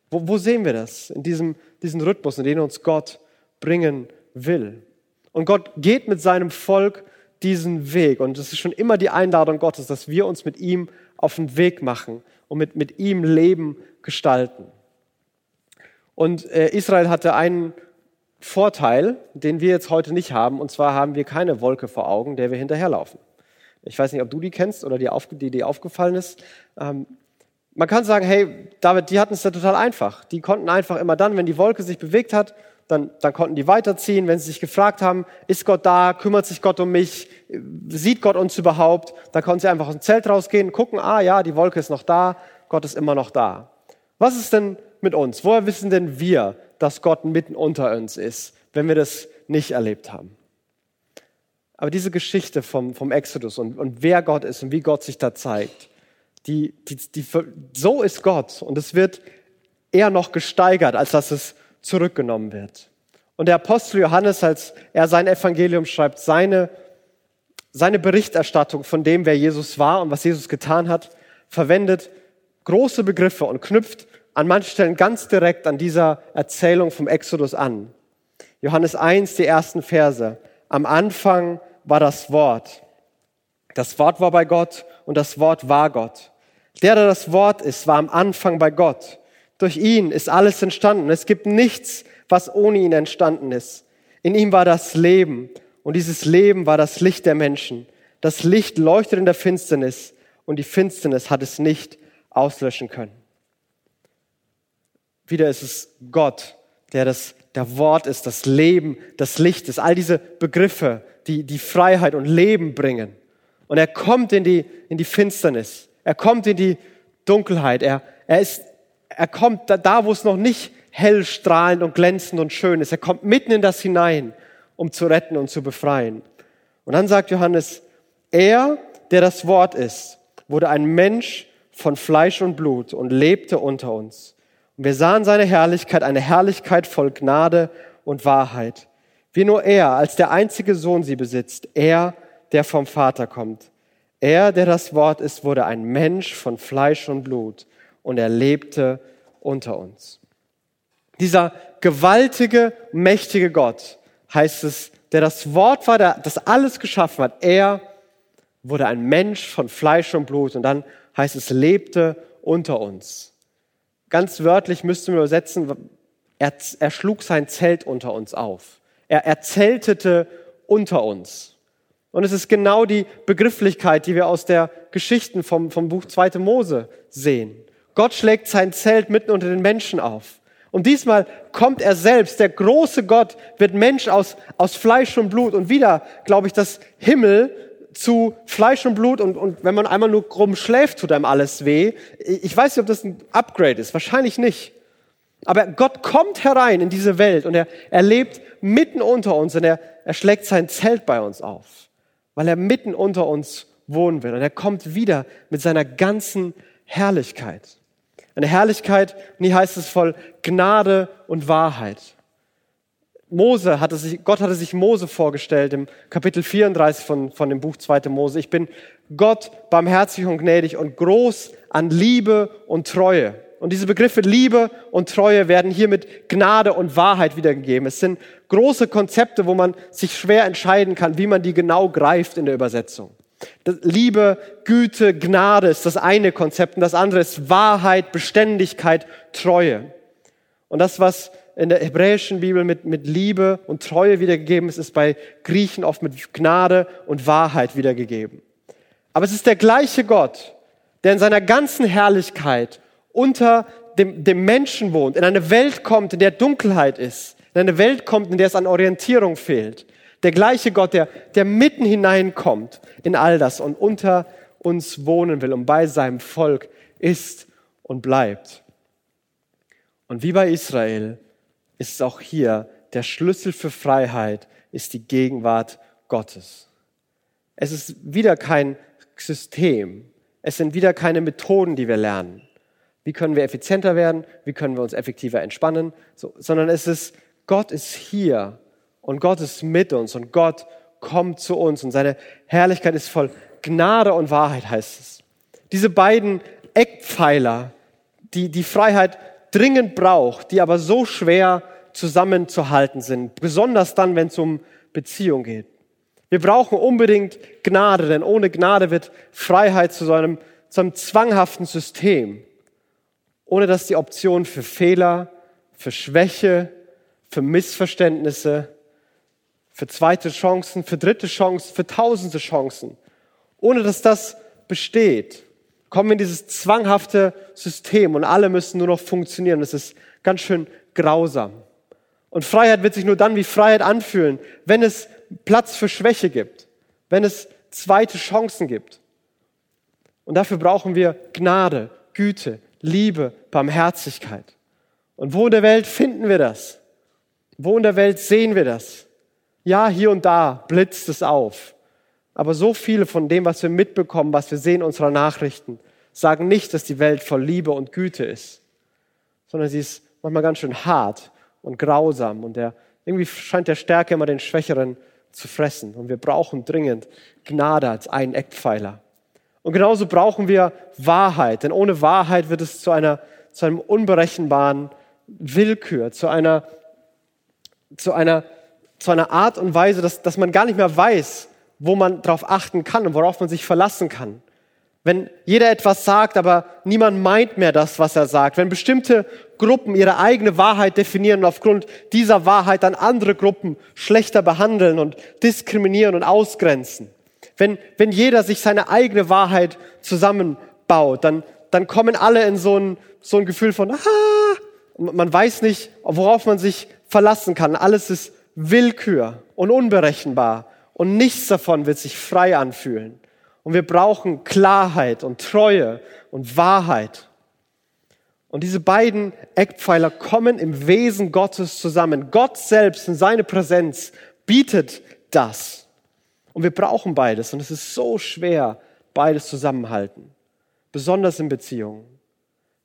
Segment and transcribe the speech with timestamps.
[0.10, 1.10] Wo, wo sehen wir das?
[1.10, 3.20] In diesem, diesem Rhythmus, in den uns Gott
[3.60, 4.84] bringen will.
[5.32, 7.04] Und Gott geht mit seinem Volk
[7.44, 10.90] diesen Weg und es ist schon immer die Einladung Gottes, dass wir uns mit ihm
[11.18, 14.66] auf den Weg machen und mit, mit ihm Leben gestalten.
[16.16, 17.74] Und äh, Israel hatte einen
[18.40, 22.36] Vorteil, den wir jetzt heute nicht haben, und zwar haben wir keine Wolke vor Augen,
[22.36, 23.20] der wir hinterherlaufen.
[23.84, 26.44] Ich weiß nicht, ob du die kennst oder die, auf, die dir aufgefallen ist.
[26.80, 27.06] Ähm,
[27.76, 30.24] man kann sagen, hey, David, die hatten es ja total einfach.
[30.26, 32.56] Die konnten einfach immer dann, wenn die Wolke sich bewegt hat,
[32.88, 34.28] dann, dann konnten die weiterziehen.
[34.28, 37.30] Wenn sie sich gefragt haben, ist Gott da, kümmert sich Gott um mich,
[37.90, 41.44] sieht Gott uns überhaupt, dann konnten sie einfach aus dem Zelt rausgehen, gucken, ah ja,
[41.44, 42.38] die Wolke ist noch da,
[42.70, 43.72] Gott ist immer noch da.
[44.20, 45.46] Was ist denn mit uns?
[45.46, 50.12] Woher wissen denn wir, dass Gott mitten unter uns ist, wenn wir das nicht erlebt
[50.12, 50.36] haben?
[51.78, 55.18] Aber diese Geschichte vom, vom Exodus und, und wer Gott ist und wie Gott sich
[55.18, 55.90] da zeigt,
[56.48, 57.26] die, die, die,
[57.74, 59.22] so ist Gott und es wird
[59.92, 62.90] eher noch gesteigert, als dass es zurückgenommen wird.
[63.36, 66.70] Und der Apostel Johannes, als er sein Evangelium schreibt, seine,
[67.72, 71.10] seine Berichterstattung von dem, wer Jesus war und was Jesus getan hat,
[71.50, 72.10] verwendet
[72.64, 77.92] große Begriffe und knüpft an manchen Stellen ganz direkt an dieser Erzählung vom Exodus an.
[78.62, 80.38] Johannes 1, die ersten Verse.
[80.70, 82.84] Am Anfang war das Wort.
[83.74, 86.32] Das Wort war bei Gott und das Wort war Gott.
[86.82, 89.20] Der, der das Wort ist, war am Anfang bei Gott.
[89.58, 91.10] Durch ihn ist alles entstanden.
[91.10, 93.86] Es gibt nichts, was ohne ihn entstanden ist.
[94.22, 95.50] In ihm war das Leben
[95.84, 97.88] und dieses Leben war das Licht der Menschen.
[98.20, 100.14] Das Licht leuchtet in der Finsternis
[100.46, 101.98] und die Finsternis hat es nicht
[102.32, 103.25] auslöschen können.
[105.28, 106.56] Wieder ist es Gott,
[106.94, 111.58] der das der Wort ist, das Leben, das Licht ist, all diese Begriffe, die die
[111.58, 113.16] Freiheit und Leben bringen.
[113.68, 115.90] Und er kommt in die, in die Finsternis.
[116.04, 116.78] Er kommt in die
[117.24, 117.82] Dunkelheit.
[117.82, 118.62] Er, er ist,
[119.10, 122.92] er kommt da, da, wo es noch nicht hell, strahlend und glänzend und schön ist.
[122.92, 124.34] Er kommt mitten in das hinein,
[124.76, 126.22] um zu retten und zu befreien.
[126.84, 127.82] Und dann sagt Johannes,
[128.30, 128.78] er,
[129.12, 134.35] der das Wort ist, wurde ein Mensch von Fleisch und Blut und lebte unter uns.
[134.78, 137.70] Und wir sahen seine Herrlichkeit, eine Herrlichkeit voll Gnade
[138.04, 138.88] und Wahrheit.
[139.34, 142.14] Wie nur er als der einzige Sohn sie besitzt, er,
[142.52, 143.72] der vom Vater kommt.
[144.22, 147.68] Er, der das Wort ist, wurde ein Mensch von Fleisch und Blut
[148.02, 149.00] und er lebte
[149.42, 150.20] unter uns.
[151.20, 154.00] Dieser gewaltige, mächtige Gott
[154.34, 157.44] heißt es, der das Wort war, der das alles geschaffen hat.
[157.44, 157.82] Er
[158.64, 160.84] wurde ein Mensch von Fleisch und Blut und dann
[161.16, 163.35] heißt es, lebte unter uns.
[164.10, 165.90] Ganz wörtlich müssten wir übersetzen,
[166.40, 168.82] er, er schlug sein Zelt unter uns auf.
[169.08, 170.28] Er, er zeltete
[170.68, 171.56] unter uns.
[172.12, 176.40] Und es ist genau die Begrifflichkeit, die wir aus der Geschichten vom, vom Buch 2.
[176.40, 177.58] Mose sehen.
[177.94, 180.40] Gott schlägt sein Zelt mitten unter den Menschen auf.
[180.72, 185.54] Und diesmal kommt er selbst, der große Gott, wird Mensch aus, aus Fleisch und Blut.
[185.54, 187.65] Und wieder, glaube ich, das Himmel
[187.96, 189.22] zu Fleisch und Blut.
[189.22, 191.94] Und, und wenn man einmal nur krumm schläft, tut einem alles weh.
[192.20, 193.94] Ich weiß nicht, ob das ein Upgrade ist.
[193.94, 194.74] Wahrscheinlich nicht.
[195.46, 199.64] Aber Gott kommt herein in diese Welt und er, er lebt mitten unter uns und
[199.64, 201.90] er, er schlägt sein Zelt bei uns auf,
[202.34, 204.34] weil er mitten unter uns wohnen will.
[204.34, 206.54] Und er kommt wieder mit seiner ganzen
[206.86, 207.78] Herrlichkeit.
[208.34, 212.16] Eine Herrlichkeit, hier heißt es voll Gnade und Wahrheit.
[213.36, 217.76] Mose hatte sich, Gott hatte sich Mose vorgestellt im Kapitel 34 von, von dem Buch
[217.76, 218.08] 2.
[218.08, 218.40] Mose.
[218.40, 218.70] Ich bin
[219.16, 223.36] Gott barmherzig und gnädig und groß an Liebe und Treue.
[223.60, 227.88] Und diese Begriffe Liebe und Treue werden hier mit Gnade und Wahrheit wiedergegeben.
[227.88, 232.38] Es sind große Konzepte, wo man sich schwer entscheiden kann, wie man die genau greift
[232.38, 233.12] in der Übersetzung.
[233.82, 239.92] Liebe, Güte, Gnade ist das eine Konzept und das andere ist Wahrheit, Beständigkeit, Treue.
[240.70, 244.94] Und das, was in der hebräischen Bibel mit, mit Liebe und Treue wiedergegeben ist, ist
[244.94, 248.42] bei Griechen oft mit Gnade und Wahrheit wiedergegeben.
[249.14, 250.54] Aber es ist der gleiche Gott,
[251.04, 252.82] der in seiner ganzen Herrlichkeit
[253.14, 253.66] unter
[253.98, 258.06] dem, dem Menschen wohnt, in eine Welt kommt, in der Dunkelheit ist, in eine Welt
[258.06, 259.86] kommt, in der es an Orientierung fehlt,
[260.24, 264.26] der gleiche Gott, der, der mitten hineinkommt in all das und unter
[264.60, 266.68] uns wohnen will und bei seinem Volk
[267.00, 267.48] ist
[267.84, 268.64] und bleibt.
[270.08, 271.20] Und wie bei Israel
[271.78, 276.70] ist auch hier, der Schlüssel für Freiheit ist die Gegenwart Gottes.
[277.56, 278.78] Es ist wieder kein
[279.16, 280.06] System.
[280.42, 282.42] Es sind wieder keine Methoden, die wir lernen.
[283.04, 284.26] Wie können wir effizienter werden?
[284.46, 285.94] Wie können wir uns effektiver entspannen?
[286.16, 287.16] So, sondern es ist,
[287.48, 288.60] Gott ist hier
[289.02, 290.66] und Gott ist mit uns und Gott
[291.00, 293.30] kommt zu uns und seine Herrlichkeit ist voll
[293.62, 295.20] Gnade und Wahrheit, heißt es.
[295.72, 296.42] Diese beiden
[296.74, 297.72] Eckpfeiler,
[298.34, 299.18] die die Freiheit
[299.56, 301.64] dringend braucht, die aber so schwer
[301.94, 304.60] zusammenzuhalten sind, besonders dann, wenn es um
[304.92, 305.68] Beziehung geht.
[306.30, 311.66] Wir brauchen unbedingt Gnade, denn ohne Gnade wird Freiheit zu so einem, zu einem zwanghaften
[311.66, 312.44] System,
[313.46, 315.32] ohne dass die Option für Fehler,
[315.72, 316.72] für Schwäche,
[317.30, 318.76] für Missverständnisse,
[319.72, 322.98] für zweite Chancen, für dritte Chancen, für tausende Chancen.
[323.60, 324.36] Ohne dass das
[324.68, 325.45] besteht,
[325.96, 329.62] kommen wir in dieses zwanghafte System und alle müssen nur noch funktionieren.
[329.62, 331.54] Das ist ganz schön grausam.
[332.30, 335.08] Und Freiheit wird sich nur dann wie Freiheit anfühlen, wenn es
[335.46, 336.68] Platz für Schwäche gibt,
[337.10, 339.00] wenn es zweite Chancen gibt.
[340.26, 344.54] Und dafür brauchen wir Gnade, Güte, Liebe, Barmherzigkeit.
[345.16, 346.82] Und wo in der Welt finden wir das?
[347.58, 349.06] Wo in der Welt sehen wir das?
[349.64, 351.74] Ja, hier und da blitzt es auf.
[352.36, 355.80] Aber so viele von dem, was wir mitbekommen, was wir sehen in unserer Nachrichten,
[356.12, 358.62] sagen nicht, dass die Welt voll Liebe und Güte ist,
[359.48, 362.74] sondern sie ist manchmal ganz schön hart und grausam und der,
[363.06, 364.98] Irgendwie scheint der Stärke immer den Schwächeren
[365.32, 365.96] zu fressen.
[365.96, 367.08] Und wir brauchen dringend
[367.44, 369.00] Gnade als einen Eckpfeiler.
[369.62, 373.20] Und genauso brauchen wir Wahrheit, denn ohne Wahrheit wird es zu einer,
[373.52, 374.90] zu einem unberechenbaren
[375.28, 376.68] Willkür, zu einer,
[377.98, 378.44] zu einer,
[379.00, 381.48] zu einer Art und Weise, dass, dass man gar nicht mehr weiß,
[381.80, 384.42] wo man darauf achten kann und worauf man sich verlassen kann.
[385.06, 388.58] Wenn jeder etwas sagt, aber niemand meint mehr das, was er sagt.
[388.58, 389.28] Wenn bestimmte
[389.60, 395.16] Gruppen ihre eigene Wahrheit definieren und aufgrund dieser Wahrheit dann andere Gruppen schlechter behandeln und
[395.44, 397.12] diskriminieren und ausgrenzen.
[397.56, 402.98] Wenn, wenn jeder sich seine eigene Wahrheit zusammenbaut, dann, dann kommen alle in so ein,
[403.22, 403.98] so ein Gefühl von, ah,
[404.98, 407.76] man weiß nicht, worauf man sich verlassen kann.
[407.76, 413.20] Alles ist Willkür und unberechenbar und nichts davon wird sich frei anfühlen.
[413.64, 416.00] Und wir brauchen Klarheit und Treue
[416.32, 417.30] und Wahrheit.
[418.48, 422.32] Und diese beiden Eckpfeiler kommen im Wesen Gottes zusammen.
[422.32, 424.14] Gott selbst in seine Präsenz
[424.46, 425.88] bietet das.
[426.54, 427.52] Und wir brauchen beides.
[427.52, 428.80] Und es ist so schwer,
[429.14, 430.32] beides zusammenhalten.
[430.94, 432.06] Besonders in Beziehungen.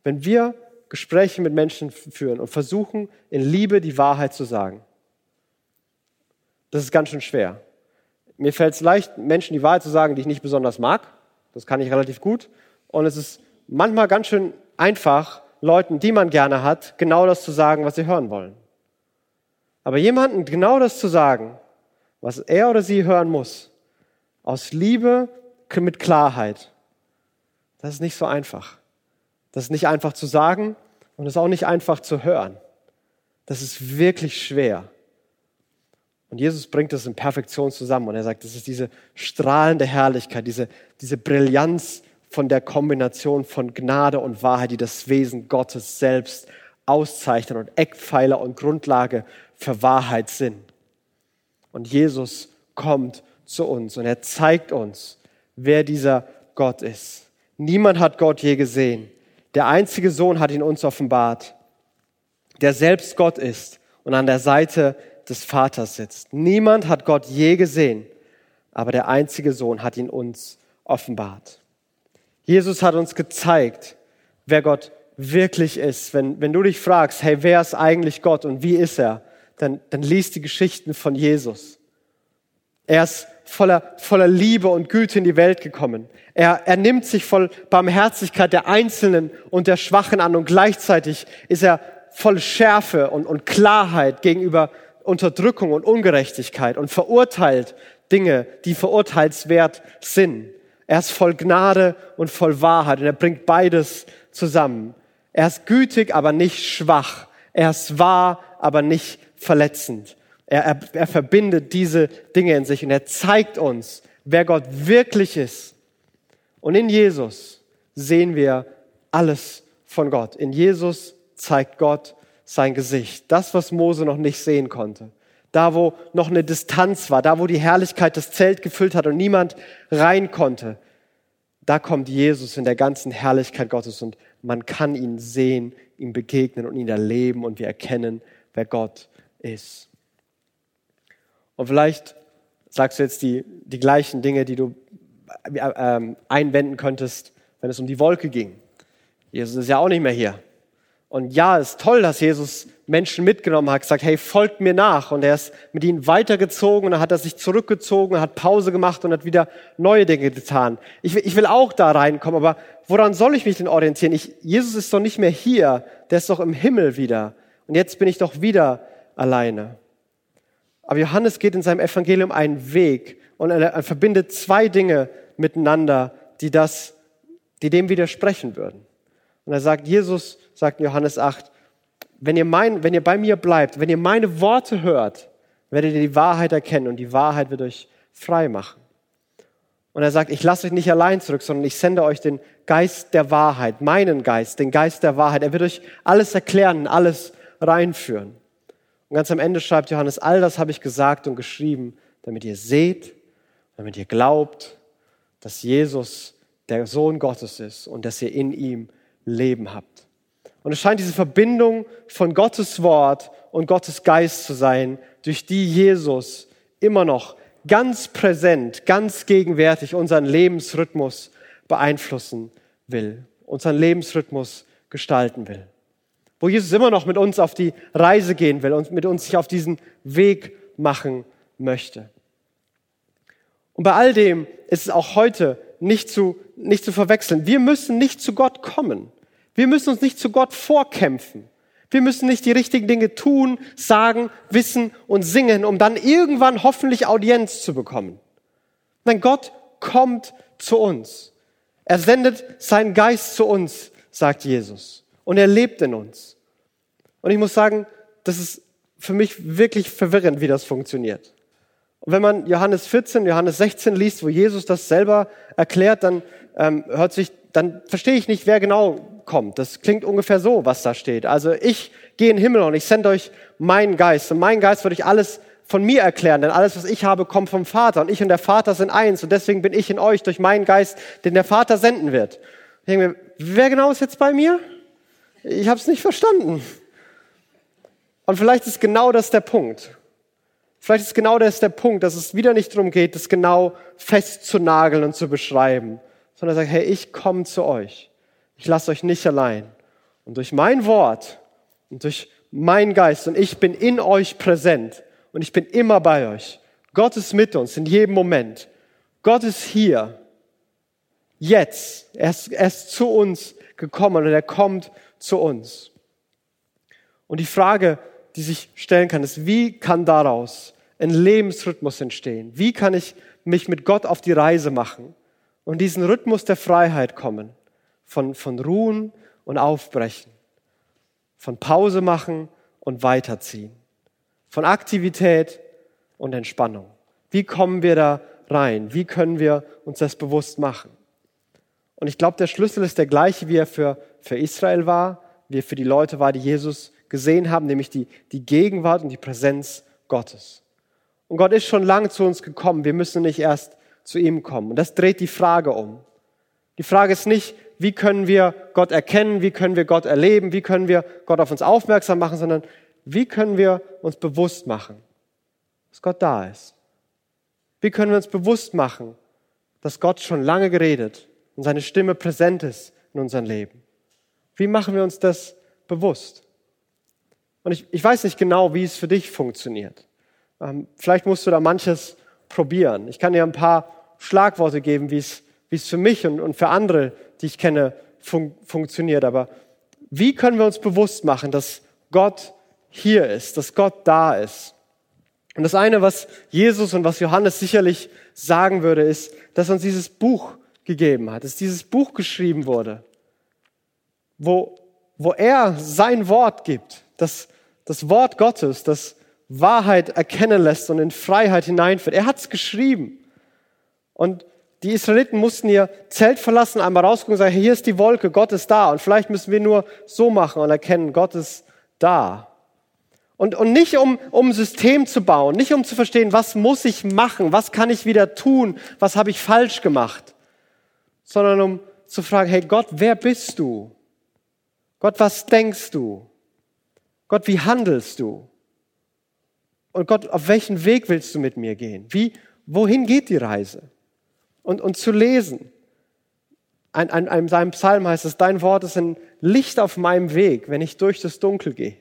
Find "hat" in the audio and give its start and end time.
16.62-16.94, 57.98-58.18, 60.38-60.52, 66.88-67.04, 69.82-69.96, 72.82-72.94, 128.96-129.06, 153.68-153.82, 157.00-157.10, 158.20-158.36, 159.12-159.24, 401.30-401.44, 412.24-412.38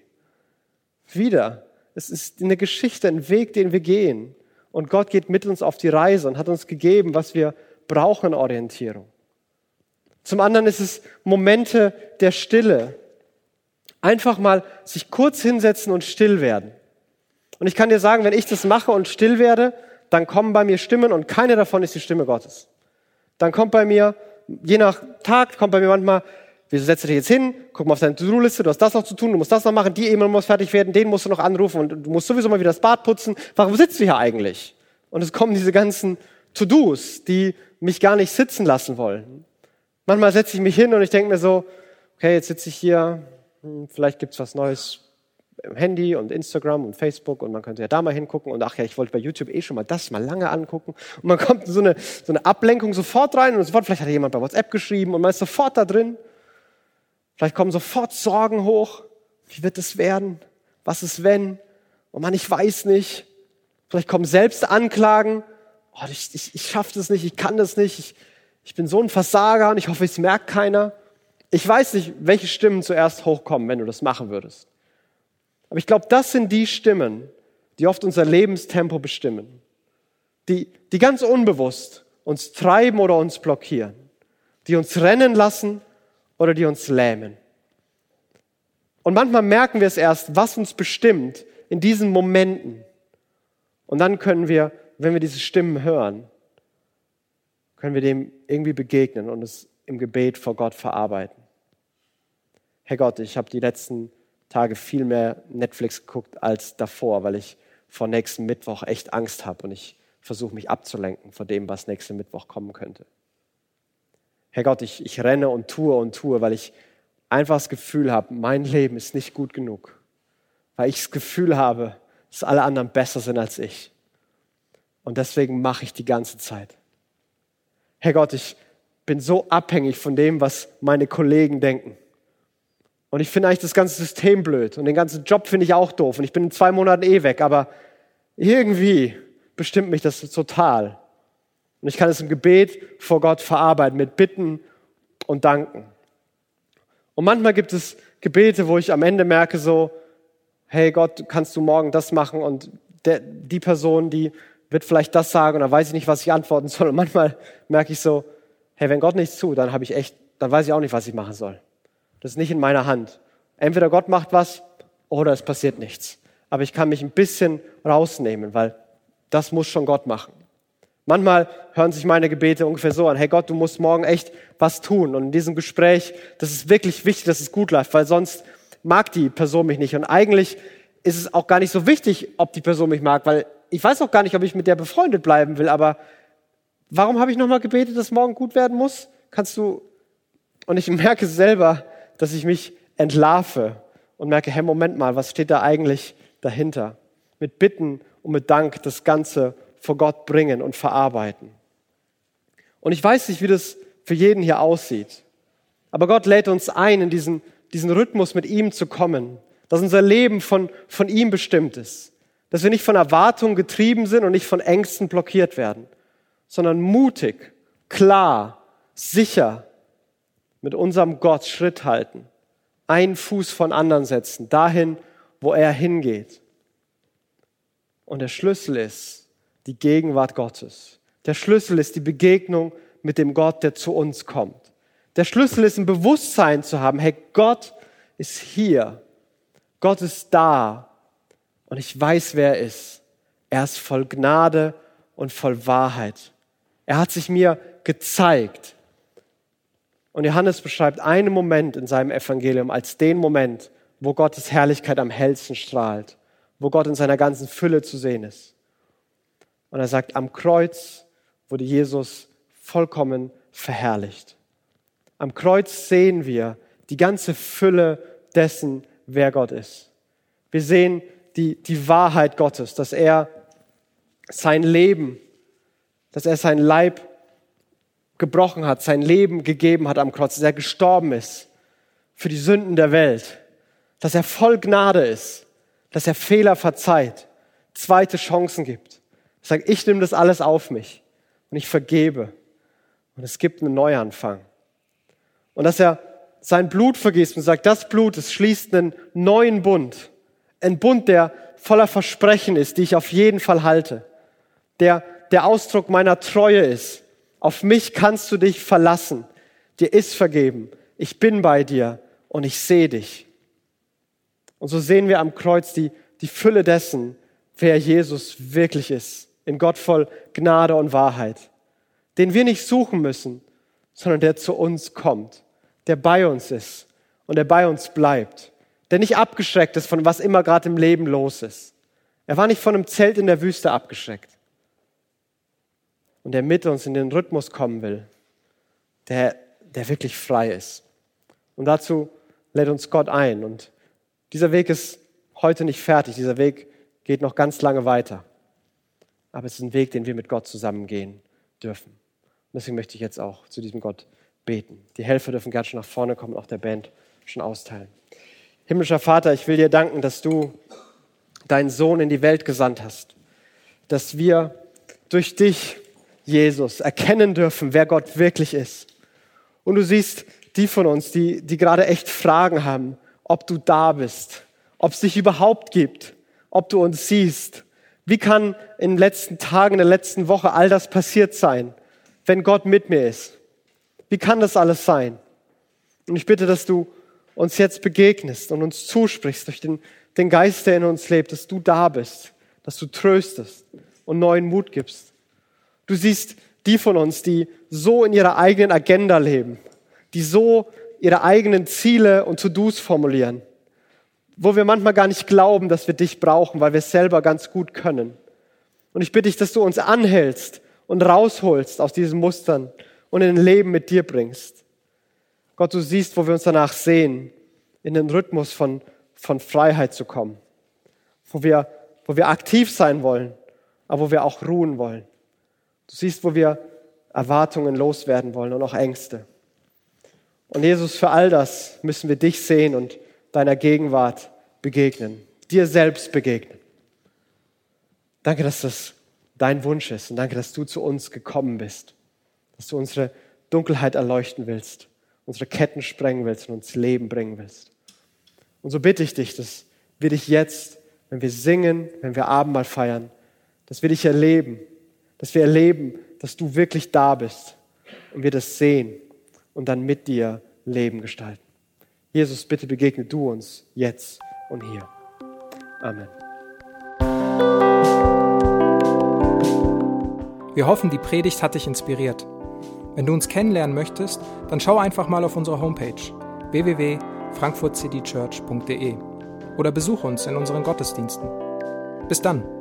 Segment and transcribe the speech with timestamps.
[1.11, 1.65] Wieder.
[1.95, 4.35] Es ist eine Geschichte, ein Weg, den wir gehen.
[4.71, 7.55] Und Gott geht mit uns auf die Reise und hat uns gegeben, was wir
[7.87, 9.07] brauchen, Orientierung.
[10.23, 12.95] Zum anderen ist es Momente der Stille.
[14.01, 16.71] Einfach mal sich kurz hinsetzen und still werden.
[17.59, 19.73] Und ich kann dir sagen, wenn ich das mache und still werde,
[20.09, 22.67] dann kommen bei mir Stimmen und keine davon ist die Stimme Gottes.
[23.37, 24.15] Dann kommt bei mir,
[24.63, 26.23] je nach Tag, kommt bei mir manchmal,
[26.69, 29.15] wir setzen dich jetzt hin, guck mal auf deine To-Do-Liste, du hast das noch zu
[29.15, 31.39] tun, du musst das noch machen, die E-Mail muss fertig werden, den musst du noch
[31.39, 33.35] anrufen und du musst sowieso mal wieder das Bad putzen.
[33.55, 34.75] Warum sitzt du hier eigentlich?
[35.09, 36.17] Und es kommen diese ganzen
[36.53, 39.45] To-Dos, die mich gar nicht sitzen lassen wollen.
[40.05, 41.65] Manchmal setze ich mich hin und ich denke mir so,
[42.17, 43.23] okay, jetzt sitze ich hier,
[43.61, 45.08] hm, vielleicht gibt's was Neues
[45.75, 48.85] Handy und Instagram und Facebook und man könnte ja da mal hingucken und ach ja,
[48.85, 51.73] ich wollte bei YouTube eh schon mal das mal lange angucken und man kommt in
[51.73, 55.13] so eine, so eine Ablenkung sofort rein und sofort, vielleicht hat jemand bei WhatsApp geschrieben
[55.13, 56.17] und man ist sofort da drin.
[57.35, 59.03] Vielleicht kommen sofort Sorgen hoch.
[59.47, 60.39] Wie wird es werden?
[60.83, 61.59] Was ist wenn?
[62.11, 63.25] Oh man, ich weiß nicht.
[63.89, 65.43] Vielleicht kommen selbst Anklagen.
[65.93, 67.99] Oh, ich, ich, ich schaffe das nicht, ich kann das nicht.
[67.99, 68.15] Ich,
[68.63, 70.93] ich bin so ein Versager und ich hoffe, es merkt keiner.
[71.51, 74.67] Ich weiß nicht, welche Stimmen zuerst hochkommen, wenn du das machen würdest.
[75.69, 77.29] Aber ich glaube, das sind die Stimmen,
[77.77, 79.61] die oft unser Lebenstempo bestimmen,
[80.47, 83.93] die, die ganz unbewusst uns treiben oder uns blockieren,
[84.67, 85.81] die uns rennen lassen
[86.37, 87.37] oder die uns lähmen.
[89.03, 92.83] Und manchmal merken wir es erst, was uns bestimmt in diesen Momenten.
[93.85, 96.27] Und dann können wir, wenn wir diese Stimmen hören,
[97.75, 101.41] können wir dem irgendwie begegnen und es im Gebet vor Gott verarbeiten.
[102.83, 104.11] Herr Gott, ich habe die letzten
[104.49, 107.57] Tage viel mehr Netflix geguckt als davor, weil ich
[107.87, 112.17] vor nächsten Mittwoch echt Angst habe und ich versuche mich abzulenken von dem, was nächsten
[112.17, 113.05] Mittwoch kommen könnte.
[114.51, 116.73] Herr Gott, ich, ich renne und tue und tue, weil ich
[117.29, 119.99] einfach das Gefühl habe, mein Leben ist nicht gut genug.
[120.75, 121.95] Weil ich das Gefühl habe,
[122.31, 123.91] dass alle anderen besser sind als ich.
[125.03, 126.77] Und deswegen mache ich die ganze Zeit.
[127.99, 128.55] Herr Gott, ich
[129.05, 131.97] bin so abhängig von dem, was meine Kollegen denken.
[133.09, 135.91] Und ich finde eigentlich das ganze System blöd und den ganzen Job finde ich auch
[135.91, 137.67] doof und ich bin in zwei Monaten eh weg, aber
[138.35, 139.15] irgendwie
[139.55, 140.99] bestimmt mich das total.
[141.81, 144.59] Und ich kann es im Gebet vor Gott verarbeiten mit Bitten
[145.27, 145.85] und Danken.
[147.15, 149.91] Und manchmal gibt es Gebete, wo ich am Ende merke so,
[150.67, 152.69] hey Gott, kannst du morgen das machen und
[153.05, 154.31] der, die Person, die
[154.69, 156.89] wird vielleicht das sagen und dann weiß ich nicht, was ich antworten soll.
[156.89, 157.37] Und manchmal
[157.69, 158.23] merke ich so,
[158.75, 161.07] hey, wenn Gott nichts tut, dann habe ich echt, dann weiß ich auch nicht, was
[161.07, 161.59] ich machen soll.
[162.21, 163.19] Das ist nicht in meiner Hand.
[163.57, 164.63] Entweder Gott macht was
[165.09, 166.19] oder es passiert nichts.
[166.49, 168.75] Aber ich kann mich ein bisschen rausnehmen, weil
[169.29, 170.33] das muss schon Gott machen.
[171.05, 174.81] Manchmal hören sich meine Gebete ungefähr so an, hey Gott, du musst morgen echt was
[174.81, 175.15] tun.
[175.15, 178.43] Und in diesem Gespräch, das ist wirklich wichtig, dass es gut läuft, weil sonst
[178.83, 179.95] mag die Person mich nicht.
[179.95, 180.57] Und eigentlich
[181.03, 184.01] ist es auch gar nicht so wichtig, ob die Person mich mag, weil ich weiß
[184.01, 185.97] auch gar nicht, ob ich mit der befreundet bleiben will, aber
[186.89, 189.09] warum habe ich nochmal gebetet, dass morgen gut werden muss?
[189.31, 189.81] Kannst du,
[190.65, 191.83] und ich merke selber,
[192.19, 193.81] dass ich mich entlarve
[194.17, 196.97] und merke, hey, Moment mal, was steht da eigentlich dahinter?
[197.39, 201.49] Mit Bitten und mit Dank das Ganze vor Gott bringen und verarbeiten.
[202.81, 205.23] Und ich weiß nicht, wie das für jeden hier aussieht.
[205.91, 207.41] Aber Gott lädt uns ein, in diesen,
[207.73, 209.37] diesen Rhythmus mit ihm zu kommen,
[209.69, 212.11] dass unser Leben von, von ihm bestimmt ist,
[212.49, 215.87] dass wir nicht von Erwartungen getrieben sind und nicht von Ängsten blockiert werden,
[216.47, 217.53] sondern mutig,
[217.87, 218.61] klar,
[218.93, 219.68] sicher
[220.61, 222.27] mit unserem Gott Schritt halten,
[222.87, 224.97] einen Fuß von anderen setzen, dahin,
[225.41, 226.41] wo er hingeht.
[228.05, 229.29] Und der Schlüssel ist
[229.67, 230.99] die Gegenwart Gottes.
[231.25, 234.73] Der Schlüssel ist die Begegnung mit dem Gott, der zu uns kommt.
[235.15, 237.73] Der Schlüssel ist ein Bewusstsein zu haben, hey, Gott
[238.17, 239.01] ist hier.
[239.79, 240.89] Gott ist da.
[241.67, 243.01] Und ich weiß, wer er ist.
[243.49, 244.73] Er ist voll Gnade
[245.15, 246.31] und voll Wahrheit.
[246.85, 248.75] Er hat sich mir gezeigt.
[250.11, 255.09] Und Johannes beschreibt einen Moment in seinem Evangelium als den Moment, wo Gottes Herrlichkeit am
[255.09, 256.17] hellsten strahlt,
[256.57, 258.55] wo Gott in seiner ganzen Fülle zu sehen ist.
[259.69, 261.05] Und er sagt, am Kreuz
[261.47, 262.27] wurde Jesus
[262.61, 264.35] vollkommen verherrlicht.
[265.17, 266.57] Am Kreuz sehen wir
[266.89, 268.01] die ganze Fülle
[268.35, 269.91] dessen, wer Gott ist.
[270.51, 271.01] Wir sehen
[271.35, 273.29] die, die Wahrheit Gottes, dass er
[274.29, 275.19] sein Leben,
[276.11, 277.01] dass er sein Leib
[278.19, 281.49] gebrochen hat, sein Leben gegeben hat am Kreuz, dass er gestorben ist
[282.15, 283.39] für die Sünden der Welt,
[283.99, 285.47] dass er voll Gnade ist,
[285.91, 287.27] dass er Fehler verzeiht,
[287.73, 289.01] zweite Chancen gibt.
[289.41, 291.01] Er sagt, ich nehme das alles auf mich
[291.49, 292.31] und ich vergebe
[293.15, 294.41] und es gibt einen Neuanfang.
[295.55, 295.99] Und dass er
[296.41, 300.11] sein Blut vergießt und sagt, das Blut, es schließt einen neuen Bund.
[300.61, 304.05] Ein Bund, der voller Versprechen ist, die ich auf jeden Fall halte.
[304.79, 307.03] Der der Ausdruck meiner Treue ist,
[307.39, 309.25] auf mich kannst du dich verlassen.
[309.79, 310.69] Dir ist vergeben.
[310.97, 313.27] Ich bin bei dir und ich sehe dich.
[314.57, 317.15] Und so sehen wir am Kreuz die, die Fülle dessen,
[317.57, 319.29] wer Jesus wirklich ist.
[319.45, 321.49] In Gott voll Gnade und Wahrheit.
[322.17, 323.41] Den wir nicht suchen müssen,
[323.93, 325.43] sondern der zu uns kommt.
[325.87, 326.87] Der bei uns ist
[327.25, 328.51] und der bei uns bleibt.
[328.91, 331.73] Der nicht abgeschreckt ist von was immer gerade im Leben los ist.
[332.27, 334.38] Er war nicht von einem Zelt in der Wüste abgeschreckt
[336.29, 338.05] und der mit uns in den Rhythmus kommen will,
[339.07, 340.83] der, der wirklich frei ist.
[341.55, 342.07] Und dazu
[342.53, 343.43] lädt uns Gott ein.
[343.43, 343.71] Und
[344.31, 344.99] dieser Weg ist
[345.37, 346.13] heute nicht fertig.
[346.13, 346.67] Dieser Weg
[347.03, 348.23] geht noch ganz lange weiter.
[349.31, 351.19] Aber es ist ein Weg, den wir mit Gott zusammen gehen
[351.63, 351.89] dürfen.
[351.89, 354.05] Und deswegen möchte ich jetzt auch zu diesem Gott
[354.45, 354.85] beten.
[354.97, 356.91] Die Helfer dürfen gerne schon nach vorne kommen, auch der Band
[357.25, 357.87] schon austeilen.
[358.65, 360.53] Himmlischer Vater, ich will dir danken, dass du
[361.47, 363.15] deinen Sohn in die Welt gesandt hast,
[363.87, 364.53] dass wir
[365.09, 365.77] durch dich
[366.29, 368.87] Jesus erkennen dürfen, wer Gott wirklich ist.
[369.63, 370.25] Und du siehst
[370.55, 374.43] die von uns, die, die gerade echt Fragen haben, ob du da bist,
[374.77, 376.15] ob es dich überhaupt gibt,
[376.49, 377.63] ob du uns siehst.
[378.05, 381.73] Wie kann in den letzten Tagen, in der letzten Woche all das passiert sein,
[382.25, 383.37] wenn Gott mit mir ist?
[384.09, 385.19] Wie kann das alles sein?
[386.07, 386.87] Und ich bitte, dass du
[387.35, 389.79] uns jetzt begegnest und uns zusprichst durch den,
[390.17, 393.65] den Geist, der in uns lebt, dass du da bist, dass du tröstest
[394.05, 395.08] und neuen Mut gibst.
[395.89, 396.35] Du siehst
[396.67, 399.57] die von uns, die so in ihrer eigenen Agenda leben,
[400.13, 400.67] die so
[400.99, 403.41] ihre eigenen Ziele und To-Dos formulieren,
[404.37, 407.49] wo wir manchmal gar nicht glauben, dass wir dich brauchen, weil wir es selber ganz
[407.49, 408.15] gut können.
[408.93, 412.71] Und ich bitte dich, dass du uns anhältst und rausholst aus diesen Mustern
[413.09, 414.63] und in ein Leben mit dir bringst.
[415.55, 417.31] Gott, du siehst, wo wir uns danach sehen,
[417.81, 418.83] in den Rhythmus von,
[419.15, 420.37] von Freiheit zu kommen,
[421.31, 421.67] wo wir,
[422.05, 423.33] wo wir aktiv sein wollen,
[423.87, 425.08] aber wo wir auch ruhen wollen.
[425.89, 426.57] Du siehst, wo wir
[427.13, 429.25] Erwartungen loswerden wollen und auch Ängste.
[430.47, 432.97] Und Jesus, für all das müssen wir dich sehen und
[433.31, 434.29] deiner Gegenwart
[434.61, 435.21] begegnen,
[435.51, 436.57] dir selbst begegnen.
[438.23, 438.93] Danke, dass das
[439.37, 441.95] dein Wunsch ist und danke, dass du zu uns gekommen bist,
[442.57, 443.11] dass du unsere
[443.49, 444.89] Dunkelheit erleuchten willst
[445.29, 447.69] unsere Ketten sprengen willst und uns Leben bringen willst.
[448.63, 449.65] Und so bitte ich dich, dass
[449.99, 450.79] wir dich jetzt,
[451.11, 453.11] wenn wir singen, wenn wir Abendmahl feiern,
[453.67, 454.59] dass wir dich erleben,
[455.19, 457.55] dass wir erleben, dass du wirklich da bist
[458.13, 458.95] und wir das sehen
[459.53, 461.43] und dann mit dir Leben gestalten.
[462.11, 464.89] Jesus, bitte begegne du uns jetzt und hier.
[465.81, 466.07] Amen.
[470.55, 472.25] Wir hoffen, die Predigt hat dich inspiriert.
[472.95, 475.93] Wenn du uns kennenlernen möchtest, dann schau einfach mal auf unsere Homepage
[476.51, 478.95] www.frankfurtcitychurch.de
[479.57, 481.29] oder besuche uns in unseren Gottesdiensten.
[482.07, 482.58] Bis dann!